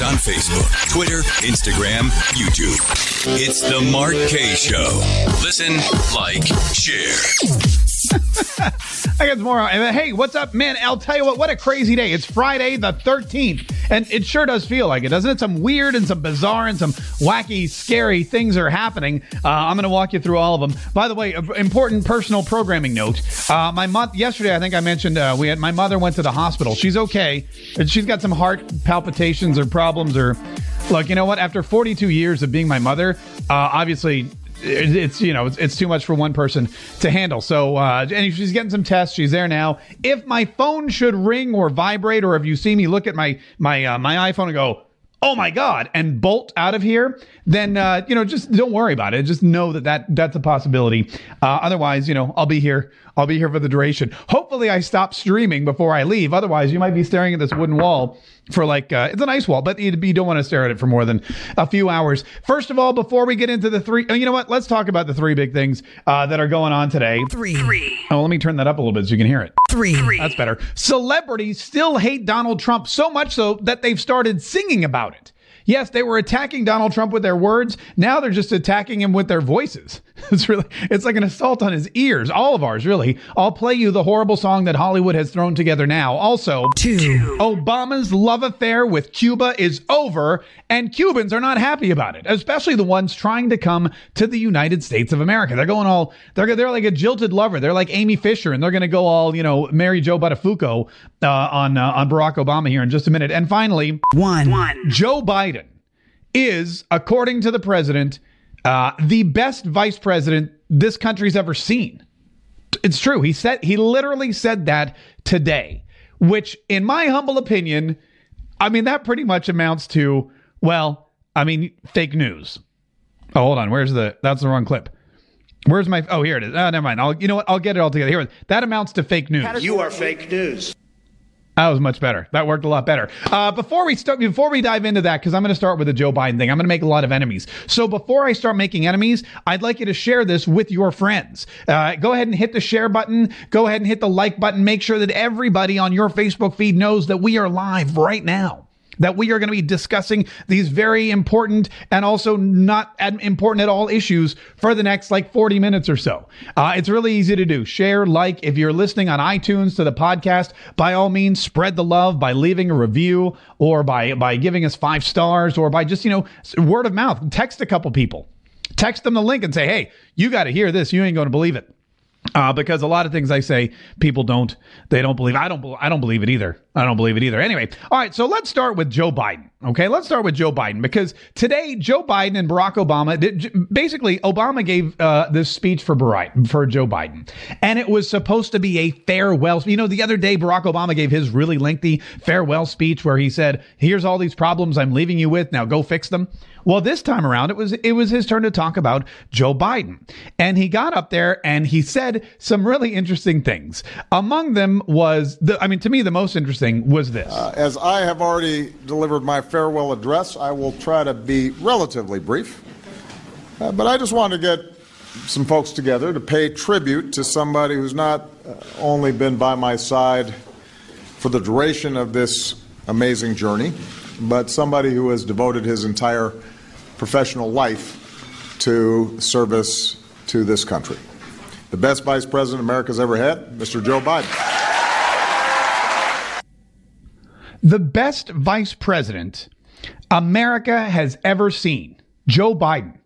On 0.00 0.14
Facebook, 0.14 0.66
Twitter, 0.88 1.18
Instagram, 1.42 2.08
YouTube. 2.30 2.78
It's 3.38 3.60
the 3.60 3.82
Mark 3.92 4.14
Kaye 4.14 4.54
Show. 4.54 5.02
Listen, 5.42 5.76
like, 6.14 6.46
share. 6.72 7.91
I 9.20 9.26
got 9.26 9.38
more. 9.38 9.66
Hey, 9.66 10.12
what's 10.12 10.34
up, 10.34 10.52
man? 10.52 10.76
I'll 10.82 10.98
tell 10.98 11.16
you 11.16 11.24
what, 11.24 11.38
what 11.38 11.50
a 11.50 11.56
crazy 11.56 11.96
day. 11.96 12.12
It's 12.12 12.24
Friday 12.24 12.76
the 12.76 12.92
13th, 12.92 13.72
and 13.90 14.10
it 14.10 14.24
sure 14.26 14.44
does 14.44 14.66
feel 14.66 14.88
like 14.88 15.04
it, 15.04 15.08
doesn't 15.08 15.30
it? 15.30 15.38
Some 15.38 15.62
weird 15.62 15.94
and 15.94 16.06
some 16.06 16.20
bizarre 16.20 16.68
and 16.68 16.78
some 16.78 16.92
wacky, 17.20 17.68
scary 17.68 18.24
things 18.24 18.56
are 18.56 18.68
happening. 18.68 19.22
Uh, 19.44 19.48
I'm 19.48 19.76
going 19.76 19.84
to 19.84 19.88
walk 19.88 20.12
you 20.12 20.20
through 20.20 20.38
all 20.38 20.54
of 20.54 20.60
them. 20.60 20.78
By 20.92 21.08
the 21.08 21.14
way, 21.14 21.32
important 21.32 22.04
personal 22.04 22.42
programming 22.42 22.92
note. 22.92 23.22
Uh, 23.50 23.72
my 23.72 23.86
month 23.86 24.14
yesterday, 24.14 24.54
I 24.54 24.58
think 24.58 24.74
I 24.74 24.80
mentioned 24.80 25.16
uh, 25.16 25.34
we 25.38 25.48
had 25.48 25.58
my 25.58 25.72
mother 25.72 25.98
went 25.98 26.16
to 26.16 26.22
the 26.22 26.32
hospital. 26.32 26.74
She's 26.74 26.96
okay. 26.96 27.46
She's 27.86 28.06
got 28.06 28.20
some 28.20 28.32
heart 28.32 28.62
palpitations 28.84 29.58
or 29.58 29.64
problems 29.64 30.16
or 30.16 30.36
look. 30.90 31.08
You 31.08 31.14
know 31.14 31.24
what? 31.24 31.38
After 31.38 31.62
42 31.62 32.10
years 32.10 32.42
of 32.42 32.52
being 32.52 32.68
my 32.68 32.78
mother, 32.78 33.16
uh, 33.48 33.70
obviously 33.72 34.28
it's 34.62 35.20
you 35.20 35.32
know 35.32 35.46
it's, 35.46 35.76
too 35.76 35.88
much 35.88 36.04
for 36.04 36.14
one 36.14 36.32
person 36.32 36.68
to 37.00 37.10
handle. 37.10 37.40
So 37.40 37.76
uh, 37.76 38.06
and 38.12 38.34
she's 38.34 38.52
getting 38.52 38.70
some 38.70 38.84
tests. 38.84 39.14
She's 39.14 39.30
there 39.30 39.48
now. 39.48 39.78
If 40.02 40.24
my 40.26 40.44
phone 40.44 40.88
should 40.88 41.14
ring 41.14 41.54
or 41.54 41.70
vibrate, 41.70 42.24
or 42.24 42.36
if 42.36 42.44
you 42.44 42.56
see 42.56 42.74
me 42.74 42.86
look 42.86 43.06
at 43.06 43.14
my 43.14 43.38
my 43.58 43.84
uh, 43.84 43.98
my 43.98 44.32
iPhone 44.32 44.44
and 44.44 44.54
go, 44.54 44.82
oh 45.22 45.34
my 45.34 45.50
god, 45.50 45.88
and 45.94 46.20
bolt 46.20 46.52
out 46.56 46.74
of 46.74 46.82
here, 46.82 47.20
then 47.46 47.76
uh, 47.76 48.04
you 48.08 48.14
know 48.14 48.24
just 48.24 48.50
don't 48.52 48.72
worry 48.72 48.92
about 48.92 49.14
it. 49.14 49.22
Just 49.24 49.42
know 49.42 49.72
that 49.72 49.84
that 49.84 50.14
that's 50.14 50.36
a 50.36 50.40
possibility. 50.40 51.10
Uh, 51.40 51.58
otherwise, 51.62 52.08
you 52.08 52.14
know 52.14 52.34
I'll 52.36 52.46
be 52.46 52.60
here. 52.60 52.92
I'll 53.16 53.26
be 53.26 53.38
here 53.38 53.50
for 53.50 53.58
the 53.58 53.68
duration. 53.68 54.14
Hopefully, 54.28 54.70
I 54.70 54.80
stop 54.80 55.14
streaming 55.14 55.64
before 55.64 55.94
I 55.94 56.04
leave. 56.04 56.32
Otherwise, 56.32 56.72
you 56.72 56.78
might 56.78 56.94
be 56.94 57.04
staring 57.04 57.34
at 57.34 57.40
this 57.40 57.52
wooden 57.52 57.76
wall 57.76 58.18
for 58.50 58.64
like 58.64 58.92
uh, 58.92 59.10
it's 59.12 59.22
a 59.22 59.26
nice 59.26 59.46
wall, 59.46 59.62
but 59.62 59.78
you, 59.78 59.92
you, 60.02 60.12
don't 60.12 60.26
want 60.26 60.38
to 60.38 60.44
stare 60.44 60.64
at 60.64 60.70
it 60.70 60.78
for 60.78 60.86
more 60.86 61.04
than 61.04 61.22
a 61.56 61.66
few 61.66 61.88
hours. 61.88 62.24
First 62.46 62.70
of 62.70 62.78
all, 62.78 62.92
before 62.92 63.26
we 63.26 63.36
get 63.36 63.50
into 63.50 63.70
the 63.70 63.80
three, 63.80 64.06
uh, 64.08 64.14
you 64.14 64.24
know 64.24 64.32
what? 64.32 64.48
Let's 64.48 64.66
talk 64.66 64.88
about 64.88 65.06
the 65.06 65.14
three 65.14 65.34
big 65.34 65.52
things 65.52 65.82
uh, 66.06 66.26
that 66.26 66.40
are 66.40 66.48
going 66.48 66.72
on 66.72 66.88
today. 66.88 67.20
Three. 67.30 67.54
three. 67.54 67.98
Oh, 68.10 68.20
let 68.22 68.30
me 68.30 68.38
turn 68.38 68.56
that 68.56 68.66
up 68.66 68.78
a 68.78 68.80
little 68.80 68.92
bit 68.92 69.06
so 69.06 69.12
you 69.12 69.18
can 69.18 69.26
hear 69.26 69.42
it. 69.42 69.52
Three. 69.70 69.94
three. 69.94 70.18
That's 70.18 70.34
better. 70.34 70.58
Celebrities 70.74 71.60
still 71.60 71.98
hate 71.98 72.24
Donald 72.24 72.60
Trump 72.60 72.88
so 72.88 73.10
much 73.10 73.34
so 73.34 73.58
that 73.62 73.82
they've 73.82 74.00
started 74.00 74.42
singing 74.42 74.84
about 74.84 75.14
it. 75.14 75.32
Yes, 75.64 75.90
they 75.90 76.02
were 76.02 76.18
attacking 76.18 76.64
Donald 76.64 76.92
Trump 76.92 77.12
with 77.12 77.22
their 77.22 77.36
words. 77.36 77.76
Now 77.96 78.20
they're 78.20 78.30
just 78.30 78.52
attacking 78.52 79.00
him 79.00 79.12
with 79.12 79.28
their 79.28 79.40
voices. 79.40 80.00
It's 80.30 80.48
really, 80.48 80.64
it's 80.90 81.04
like 81.04 81.16
an 81.16 81.24
assault 81.24 81.62
on 81.62 81.72
his 81.72 81.88
ears. 81.90 82.30
All 82.30 82.54
of 82.54 82.64
ours, 82.64 82.86
really. 82.86 83.18
I'll 83.36 83.52
play 83.52 83.74
you 83.74 83.90
the 83.90 84.02
horrible 84.02 84.36
song 84.36 84.64
that 84.64 84.74
Hollywood 84.74 85.14
has 85.14 85.30
thrown 85.30 85.54
together 85.54 85.86
now. 85.86 86.14
Also, 86.14 86.70
two. 86.76 87.36
Obama's 87.38 88.12
love 88.12 88.42
affair 88.42 88.86
with 88.86 89.12
Cuba 89.12 89.54
is 89.58 89.82
over, 89.88 90.44
and 90.70 90.94
Cubans 90.94 91.32
are 91.32 91.40
not 91.40 91.58
happy 91.58 91.90
about 91.90 92.16
it, 92.16 92.24
especially 92.26 92.74
the 92.74 92.84
ones 92.84 93.14
trying 93.14 93.50
to 93.50 93.58
come 93.58 93.90
to 94.14 94.26
the 94.26 94.38
United 94.38 94.82
States 94.82 95.12
of 95.12 95.20
America. 95.20 95.54
They're 95.54 95.66
going 95.66 95.86
all, 95.86 96.14
they're, 96.34 96.56
they're 96.56 96.70
like 96.70 96.84
a 96.84 96.90
jilted 96.90 97.32
lover. 97.32 97.60
They're 97.60 97.74
like 97.74 97.90
Amy 97.90 98.16
Fisher, 98.16 98.52
and 98.52 98.62
they're 98.62 98.70
going 98.70 98.82
to 98.82 98.88
go 98.88 99.06
all, 99.06 99.36
you 99.36 99.42
know, 99.42 99.68
marry 99.72 100.00
Joe 100.00 100.18
Buttafuoco 100.18 100.88
uh, 101.22 101.28
on, 101.28 101.76
uh, 101.76 101.92
on 101.92 102.08
Barack 102.08 102.36
Obama 102.36 102.68
here 102.68 102.82
in 102.82 102.90
just 102.90 103.06
a 103.06 103.10
minute. 103.10 103.30
And 103.30 103.48
finally, 103.48 104.00
one. 104.14 104.50
One. 104.50 104.78
Joe 104.88 105.20
Biden 105.20 105.66
is, 106.34 106.84
according 106.90 107.42
to 107.42 107.50
the 107.50 107.60
president, 107.60 108.18
uh, 108.64 108.92
the 109.00 109.22
best 109.24 109.64
vice 109.64 109.98
president 109.98 110.52
this 110.70 110.96
country's 110.96 111.36
ever 111.36 111.54
seen. 111.54 112.04
It's 112.82 112.98
true. 112.98 113.20
He 113.22 113.32
said 113.32 113.62
he 113.62 113.76
literally 113.76 114.32
said 114.32 114.66
that 114.66 114.96
today, 115.24 115.84
which, 116.18 116.56
in 116.68 116.84
my 116.84 117.06
humble 117.06 117.38
opinion, 117.38 117.96
I 118.60 118.68
mean 118.68 118.84
that 118.84 119.04
pretty 119.04 119.24
much 119.24 119.48
amounts 119.48 119.86
to 119.88 120.30
well, 120.60 121.10
I 121.36 121.44
mean 121.44 121.72
fake 121.86 122.14
news. 122.14 122.58
Oh, 123.34 123.42
hold 123.42 123.58
on. 123.58 123.70
Where's 123.70 123.92
the? 123.92 124.16
That's 124.22 124.42
the 124.42 124.48
wrong 124.48 124.64
clip. 124.64 124.88
Where's 125.66 125.88
my? 125.88 126.04
Oh, 126.08 126.22
here 126.22 126.36
it 126.36 126.42
is. 126.42 126.54
Oh, 126.54 126.70
never 126.70 126.82
mind. 126.82 127.00
I'll. 127.00 127.14
You 127.14 127.28
know 127.28 127.36
what? 127.36 127.48
I'll 127.48 127.58
get 127.58 127.76
it 127.76 127.80
all 127.80 127.90
together. 127.90 128.10
Here. 128.10 128.28
That 128.48 128.64
amounts 128.64 128.92
to 128.94 129.02
fake 129.02 129.30
news. 129.30 129.62
You 129.62 129.78
are 129.80 129.90
fake 129.90 130.30
news. 130.30 130.74
That 131.56 131.68
was 131.68 131.80
much 131.80 132.00
better. 132.00 132.28
That 132.32 132.46
worked 132.46 132.64
a 132.64 132.68
lot 132.68 132.86
better. 132.86 133.10
Uh, 133.26 133.52
before 133.52 133.84
we 133.84 133.94
start, 133.94 134.18
before 134.18 134.50
we 134.50 134.62
dive 134.62 134.86
into 134.86 135.02
that, 135.02 135.20
because 135.20 135.34
I'm 135.34 135.42
going 135.42 135.50
to 135.50 135.54
start 135.54 135.78
with 135.78 135.86
the 135.86 135.92
Joe 135.92 136.10
Biden 136.10 136.38
thing, 136.38 136.50
I'm 136.50 136.56
going 136.56 136.64
to 136.64 136.68
make 136.68 136.82
a 136.82 136.86
lot 136.86 137.04
of 137.04 137.12
enemies. 137.12 137.46
So 137.66 137.86
before 137.86 138.24
I 138.24 138.32
start 138.32 138.56
making 138.56 138.86
enemies, 138.86 139.22
I'd 139.46 139.60
like 139.60 139.78
you 139.78 139.86
to 139.86 139.92
share 139.92 140.24
this 140.24 140.48
with 140.48 140.70
your 140.70 140.90
friends. 140.90 141.46
Uh, 141.68 141.96
go 141.96 142.14
ahead 142.14 142.26
and 142.26 142.34
hit 142.34 142.54
the 142.54 142.60
share 142.60 142.88
button. 142.88 143.34
Go 143.50 143.66
ahead 143.66 143.82
and 143.82 143.86
hit 143.86 144.00
the 144.00 144.08
like 144.08 144.40
button. 144.40 144.64
Make 144.64 144.80
sure 144.80 144.98
that 144.98 145.10
everybody 145.10 145.78
on 145.78 145.92
your 145.92 146.08
Facebook 146.08 146.54
feed 146.54 146.74
knows 146.74 147.08
that 147.08 147.18
we 147.18 147.36
are 147.36 147.50
live 147.50 147.98
right 147.98 148.24
now 148.24 148.68
that 148.98 149.16
we 149.16 149.30
are 149.32 149.38
going 149.38 149.48
to 149.48 149.52
be 149.52 149.62
discussing 149.62 150.26
these 150.48 150.68
very 150.68 151.10
important 151.10 151.68
and 151.90 152.04
also 152.04 152.36
not 152.36 152.94
important 152.98 153.62
at 153.62 153.68
all 153.68 153.88
issues 153.88 154.36
for 154.56 154.74
the 154.74 154.82
next 154.82 155.10
like 155.10 155.32
40 155.32 155.58
minutes 155.58 155.88
or 155.88 155.96
so. 155.96 156.28
Uh, 156.56 156.74
it's 156.76 156.88
really 156.88 157.14
easy 157.14 157.36
to 157.36 157.44
do. 157.44 157.64
Share, 157.64 158.06
like, 158.06 158.40
if 158.42 158.58
you're 158.58 158.72
listening 158.72 159.08
on 159.08 159.18
iTunes 159.18 159.76
to 159.76 159.84
the 159.84 159.92
podcast, 159.92 160.52
by 160.76 160.94
all 160.94 161.08
means, 161.08 161.40
spread 161.40 161.76
the 161.76 161.84
love 161.84 162.18
by 162.18 162.32
leaving 162.32 162.70
a 162.70 162.74
review 162.74 163.36
or 163.58 163.82
by, 163.82 164.14
by 164.14 164.36
giving 164.36 164.64
us 164.64 164.76
five 164.76 165.04
stars 165.04 165.56
or 165.56 165.70
by 165.70 165.84
just, 165.84 166.04
you 166.04 166.10
know, 166.10 166.24
word 166.58 166.86
of 166.86 166.92
mouth. 166.92 167.30
Text 167.30 167.60
a 167.60 167.66
couple 167.66 167.90
people. 167.90 168.28
Text 168.76 169.04
them 169.04 169.14
the 169.14 169.22
link 169.22 169.44
and 169.44 169.52
say, 169.52 169.66
hey, 169.66 169.90
you 170.14 170.30
got 170.30 170.44
to 170.44 170.50
hear 170.50 170.72
this. 170.72 170.92
You 170.92 171.04
ain't 171.04 171.14
going 171.14 171.26
to 171.26 171.30
believe 171.30 171.56
it. 171.56 171.72
Uh, 172.34 172.52
because 172.52 172.82
a 172.82 172.86
lot 172.86 173.04
of 173.04 173.10
things 173.12 173.30
I 173.30 173.40
say, 173.40 173.72
people 173.98 174.22
don't, 174.22 174.54
they 174.90 175.02
don't 175.02 175.16
believe. 175.16 175.34
I 175.34 175.48
don't, 175.48 175.76
I 175.80 175.88
don't 175.88 176.00
believe 176.00 176.22
it 176.22 176.30
either. 176.30 176.56
I 176.74 176.84
don't 176.84 176.96
believe 176.96 177.16
it 177.16 177.22
either. 177.22 177.40
Anyway, 177.40 177.68
all 177.90 177.98
right. 177.98 178.14
So 178.14 178.26
let's 178.26 178.48
start 178.48 178.76
with 178.76 178.88
Joe 178.88 179.10
Biden. 179.10 179.50
Okay, 179.64 179.88
let's 179.88 180.06
start 180.06 180.24
with 180.24 180.34
Joe 180.34 180.50
Biden 180.50 180.80
because 180.80 181.14
today 181.34 181.76
Joe 181.76 182.02
Biden 182.02 182.38
and 182.38 182.48
Barack 182.48 182.74
Obama, 182.74 183.68
basically, 183.72 184.18
Obama 184.20 184.64
gave 184.64 184.98
uh, 185.00 185.28
this 185.30 185.50
speech 185.50 185.82
for 185.82 185.94
Barack, 185.94 186.48
for 186.48 186.64
Joe 186.64 186.86
Biden, 186.86 187.28
and 187.60 187.78
it 187.78 187.88
was 187.88 188.08
supposed 188.08 188.52
to 188.52 188.58
be 188.58 188.78
a 188.78 188.90
farewell. 188.90 189.62
You 189.64 189.76
know, 189.76 189.86
the 189.86 190.02
other 190.02 190.16
day 190.16 190.36
Barack 190.36 190.64
Obama 190.64 190.96
gave 190.96 191.10
his 191.10 191.30
really 191.30 191.58
lengthy 191.58 191.98
farewell 192.22 192.66
speech 192.66 193.04
where 193.04 193.18
he 193.18 193.30
said, 193.30 193.62
"Here's 193.76 194.04
all 194.04 194.18
these 194.18 194.34
problems 194.34 194.78
I'm 194.78 194.92
leaving 194.92 195.18
you 195.18 195.28
with. 195.28 195.52
Now 195.52 195.64
go 195.64 195.82
fix 195.82 196.08
them." 196.08 196.28
Well, 196.64 196.80
this 196.80 197.02
time 197.02 197.26
around, 197.26 197.50
it 197.50 197.56
was 197.56 197.72
it 197.72 197.92
was 197.92 198.10
his 198.10 198.26
turn 198.26 198.42
to 198.42 198.50
talk 198.50 198.76
about 198.76 199.06
Joe 199.30 199.54
Biden, 199.54 199.98
and 200.38 200.56
he 200.56 200.68
got 200.68 200.96
up 200.96 201.10
there 201.10 201.44
and 201.44 201.66
he 201.66 201.82
said 201.82 202.26
some 202.38 202.66
really 202.66 202.94
interesting 202.94 203.42
things. 203.42 203.82
Among 204.10 204.54
them 204.54 204.82
was 204.86 205.38
the, 205.38 205.62
I 205.62 205.66
mean, 205.66 205.80
to 205.80 205.90
me, 205.90 206.02
the 206.02 206.10
most 206.10 206.36
interesting 206.36 206.88
was 206.88 207.12
this. 207.12 207.32
Uh, 207.32 207.52
as 207.56 207.76
I 207.76 208.02
have 208.02 208.22
already 208.22 208.72
delivered 208.86 209.22
my 209.22 209.40
farewell 209.40 209.92
address, 209.92 210.36
I 210.36 210.50
will 210.50 210.72
try 210.72 211.04
to 211.04 211.14
be 211.14 211.50
relatively 211.50 212.18
brief, 212.18 212.62
uh, 213.60 213.72
but 213.72 213.86
I 213.86 213.98
just 213.98 214.12
want 214.12 214.32
to 214.32 214.38
get 214.38 214.60
some 215.26 215.44
folks 215.44 215.72
together 215.72 216.12
to 216.12 216.20
pay 216.20 216.48
tribute 216.48 217.12
to 217.12 217.24
somebody 217.24 217.74
who's 217.74 217.94
not 217.94 218.30
uh, 218.46 218.54
only 218.78 219.12
been 219.12 219.36
by 219.36 219.54
my 219.54 219.76
side 219.76 220.32
for 221.18 221.28
the 221.28 221.38
duration 221.38 221.96
of 221.96 222.12
this 222.12 222.54
amazing 222.88 223.34
journey, 223.34 223.72
but 224.22 224.50
somebody 224.50 224.92
who 224.92 225.10
has 225.10 225.24
devoted 225.24 225.64
his 225.64 225.84
entire 225.84 226.32
professional 227.02 227.50
life 227.50 228.54
to 228.60 229.20
service 229.20 229.96
to 230.28 230.44
this 230.44 230.64
country. 230.64 230.96
The 231.72 231.76
best 231.76 232.04
vice 232.04 232.24
president 232.24 232.62
America's 232.62 233.00
ever 233.00 233.16
had, 233.16 233.58
Mr. 233.58 233.84
Joe 233.84 234.00
Biden. 234.00 234.30
The 237.60 237.80
best 237.80 238.28
vice 238.28 238.74
president 238.74 239.48
America 240.12 240.80
has 240.80 241.18
ever 241.24 241.50
seen, 241.50 242.00
Joe 242.28 242.54
Biden. 242.54 242.96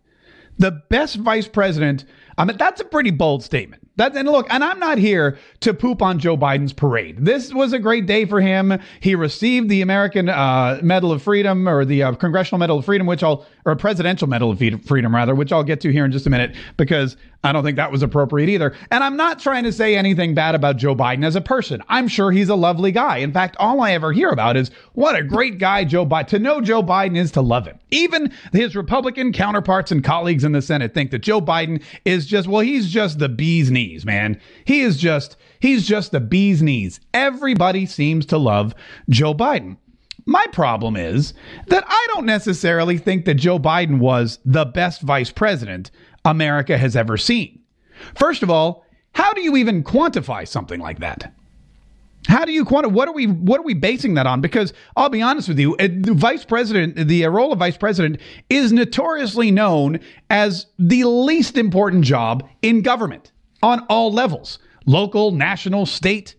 The 0.58 0.72
best 0.72 1.16
vice 1.16 1.48
president. 1.48 2.04
I 2.36 2.44
mean, 2.44 2.58
that's 2.58 2.82
a 2.82 2.84
pretty 2.84 3.12
bold 3.12 3.42
statement. 3.42 3.86
That 3.96 4.14
and 4.14 4.28
look, 4.28 4.46
and 4.50 4.62
I'm 4.62 4.78
not 4.78 4.98
here 4.98 5.38
to 5.60 5.72
poop 5.72 6.02
on 6.02 6.18
Joe 6.18 6.36
Biden's 6.36 6.74
parade. 6.74 7.24
This 7.24 7.52
was 7.54 7.72
a 7.72 7.78
great 7.78 8.04
day 8.04 8.26
for 8.26 8.42
him. 8.42 8.78
He 9.00 9.14
received 9.14 9.70
the 9.70 9.80
American 9.80 10.28
uh, 10.28 10.80
Medal 10.82 11.12
of 11.12 11.22
Freedom 11.22 11.66
or 11.66 11.86
the 11.86 12.02
uh, 12.02 12.12
Congressional 12.12 12.58
Medal 12.58 12.78
of 12.78 12.84
Freedom, 12.84 13.06
which 13.06 13.22
I'll 13.22 13.46
or 13.66 13.72
a 13.72 13.76
Presidential 13.76 14.28
Medal 14.28 14.50
of 14.50 14.58
Freedom 14.84 15.14
rather, 15.14 15.34
which 15.34 15.52
I'll 15.52 15.64
get 15.64 15.80
to 15.80 15.92
here 15.92 16.04
in 16.04 16.12
just 16.12 16.26
a 16.26 16.30
minute 16.30 16.54
because 16.76 17.16
I 17.42 17.52
don't 17.52 17.64
think 17.64 17.76
that 17.76 17.90
was 17.90 18.02
appropriate 18.02 18.48
either. 18.48 18.74
And 18.92 19.02
I'm 19.02 19.16
not 19.16 19.40
trying 19.40 19.64
to 19.64 19.72
say 19.72 19.96
anything 19.96 20.34
bad 20.34 20.54
about 20.54 20.76
Joe 20.76 20.94
Biden 20.94 21.24
as 21.24 21.34
a 21.34 21.40
person. 21.40 21.82
I'm 21.88 22.06
sure 22.06 22.30
he's 22.30 22.48
a 22.48 22.54
lovely 22.54 22.92
guy. 22.92 23.18
In 23.18 23.32
fact, 23.32 23.56
all 23.58 23.80
I 23.80 23.92
ever 23.92 24.12
hear 24.12 24.30
about 24.30 24.56
is 24.56 24.70
what 24.94 25.16
a 25.16 25.22
great 25.22 25.58
guy 25.58 25.84
Joe 25.84 26.06
Biden. 26.06 26.28
To 26.28 26.38
know 26.38 26.60
Joe 26.60 26.82
Biden 26.82 27.16
is 27.16 27.32
to 27.32 27.40
love 27.40 27.66
him. 27.66 27.78
Even 27.90 28.32
his 28.52 28.76
Republican 28.76 29.32
counterparts 29.32 29.90
and 29.90 30.02
colleagues 30.02 30.44
in 30.44 30.52
the 30.52 30.62
Senate 30.62 30.94
think 30.94 31.10
that 31.10 31.22
Joe 31.22 31.40
Biden 31.40 31.82
is 32.04 32.26
just 32.26 32.46
well, 32.46 32.62
he's 32.62 32.88
just 32.88 33.18
the 33.18 33.28
bee's 33.28 33.70
knees, 33.70 34.06
man. 34.06 34.40
He 34.64 34.80
is 34.80 34.96
just 34.96 35.36
he's 35.58 35.86
just 35.86 36.12
the 36.12 36.20
bee's 36.20 36.62
knees. 36.62 37.00
Everybody 37.12 37.84
seems 37.86 38.26
to 38.26 38.38
love 38.38 38.74
Joe 39.08 39.34
Biden. 39.34 39.76
My 40.26 40.44
problem 40.52 40.96
is 40.96 41.34
that 41.68 41.84
I 41.86 42.06
don't 42.12 42.26
necessarily 42.26 42.98
think 42.98 43.24
that 43.24 43.34
Joe 43.34 43.60
Biden 43.60 44.00
was 44.00 44.40
the 44.44 44.64
best 44.64 45.02
vice 45.02 45.30
president 45.30 45.92
America 46.24 46.76
has 46.76 46.96
ever 46.96 47.16
seen. 47.16 47.60
First 48.16 48.42
of 48.42 48.50
all, 48.50 48.84
how 49.12 49.32
do 49.32 49.40
you 49.40 49.56
even 49.56 49.84
quantify 49.84 50.46
something 50.46 50.80
like 50.80 50.98
that? 50.98 51.32
How 52.26 52.44
do 52.44 52.50
you 52.50 52.64
quantify? 52.64 52.90
What 52.90 53.06
are 53.06 53.14
we? 53.14 53.28
What 53.28 53.60
are 53.60 53.64
we 53.64 53.74
basing 53.74 54.14
that 54.14 54.26
on? 54.26 54.40
Because 54.40 54.72
I'll 54.96 55.08
be 55.08 55.22
honest 55.22 55.46
with 55.46 55.60
you, 55.60 55.76
the 55.76 56.12
vice 56.12 56.44
president, 56.44 56.96
the 57.06 57.24
role 57.26 57.52
of 57.52 57.60
vice 57.60 57.76
president, 57.76 58.20
is 58.50 58.72
notoriously 58.72 59.52
known 59.52 60.00
as 60.28 60.66
the 60.76 61.04
least 61.04 61.56
important 61.56 62.04
job 62.04 62.46
in 62.62 62.82
government 62.82 63.30
on 63.62 63.86
all 63.88 64.12
levels: 64.12 64.58
local, 64.86 65.30
national, 65.30 65.86
state. 65.86 66.34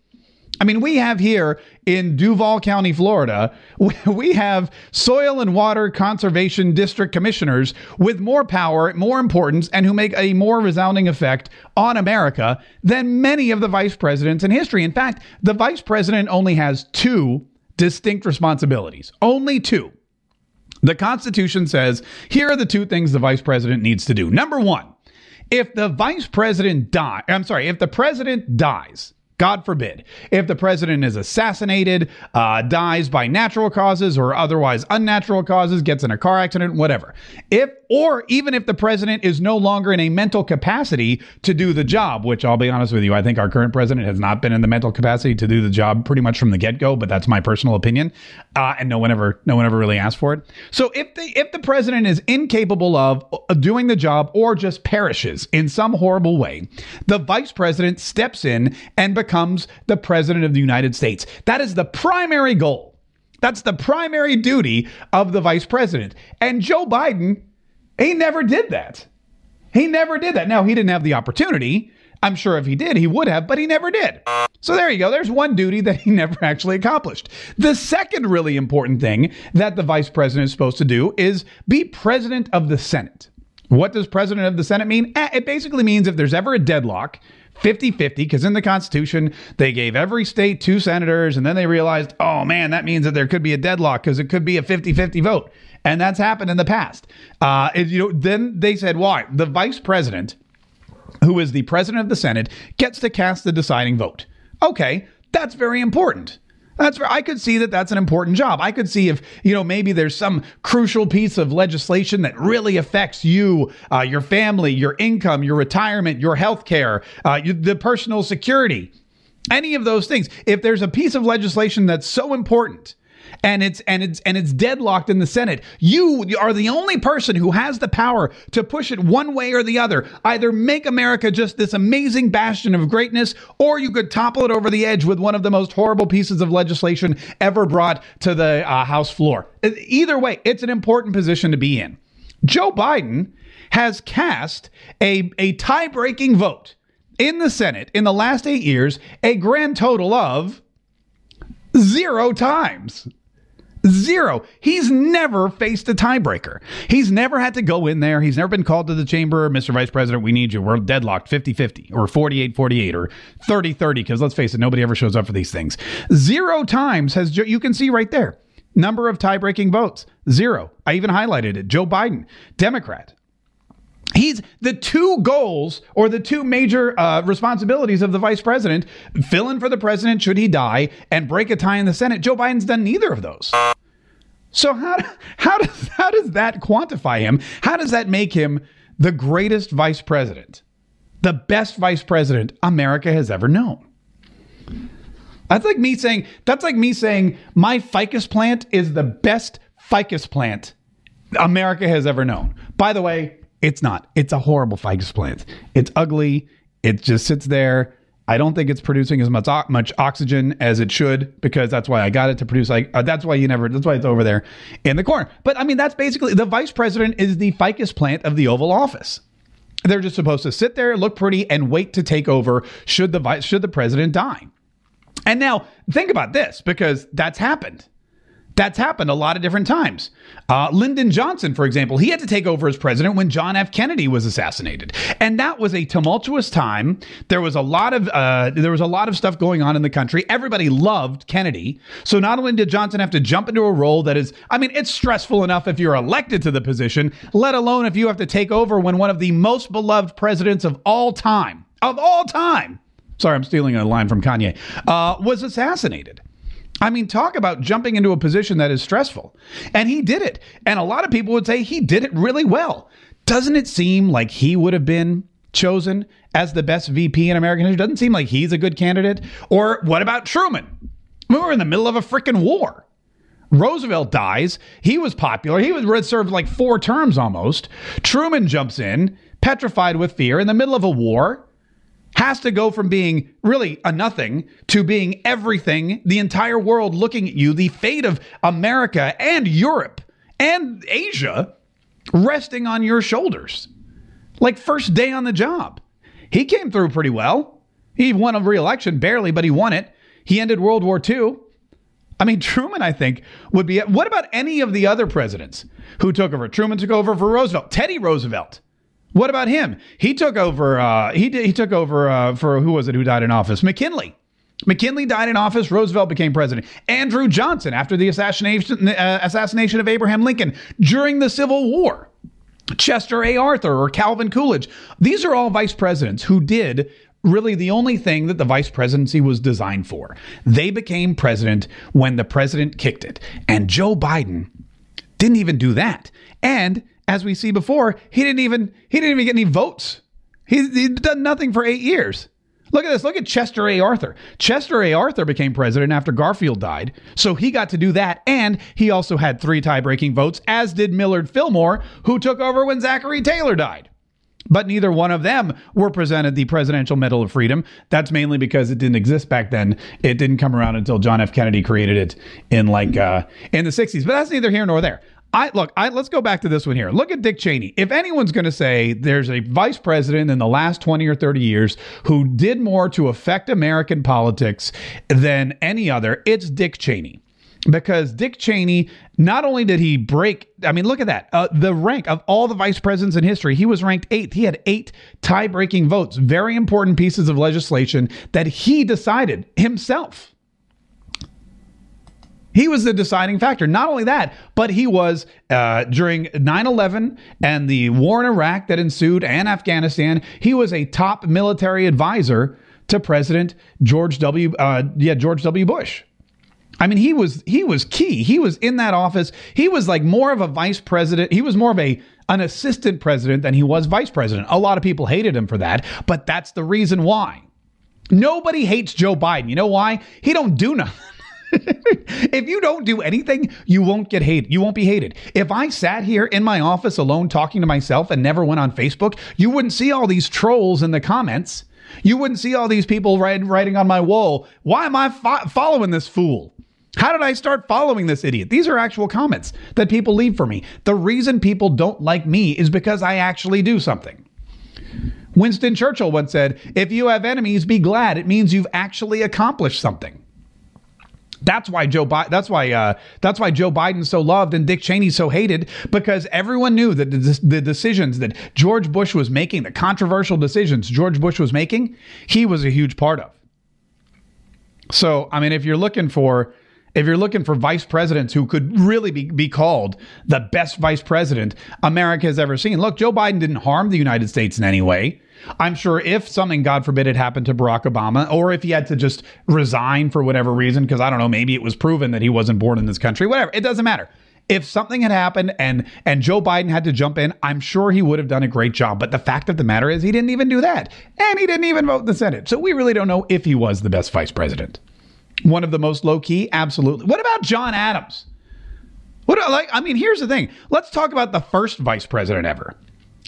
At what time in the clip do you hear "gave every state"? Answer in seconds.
89.71-90.61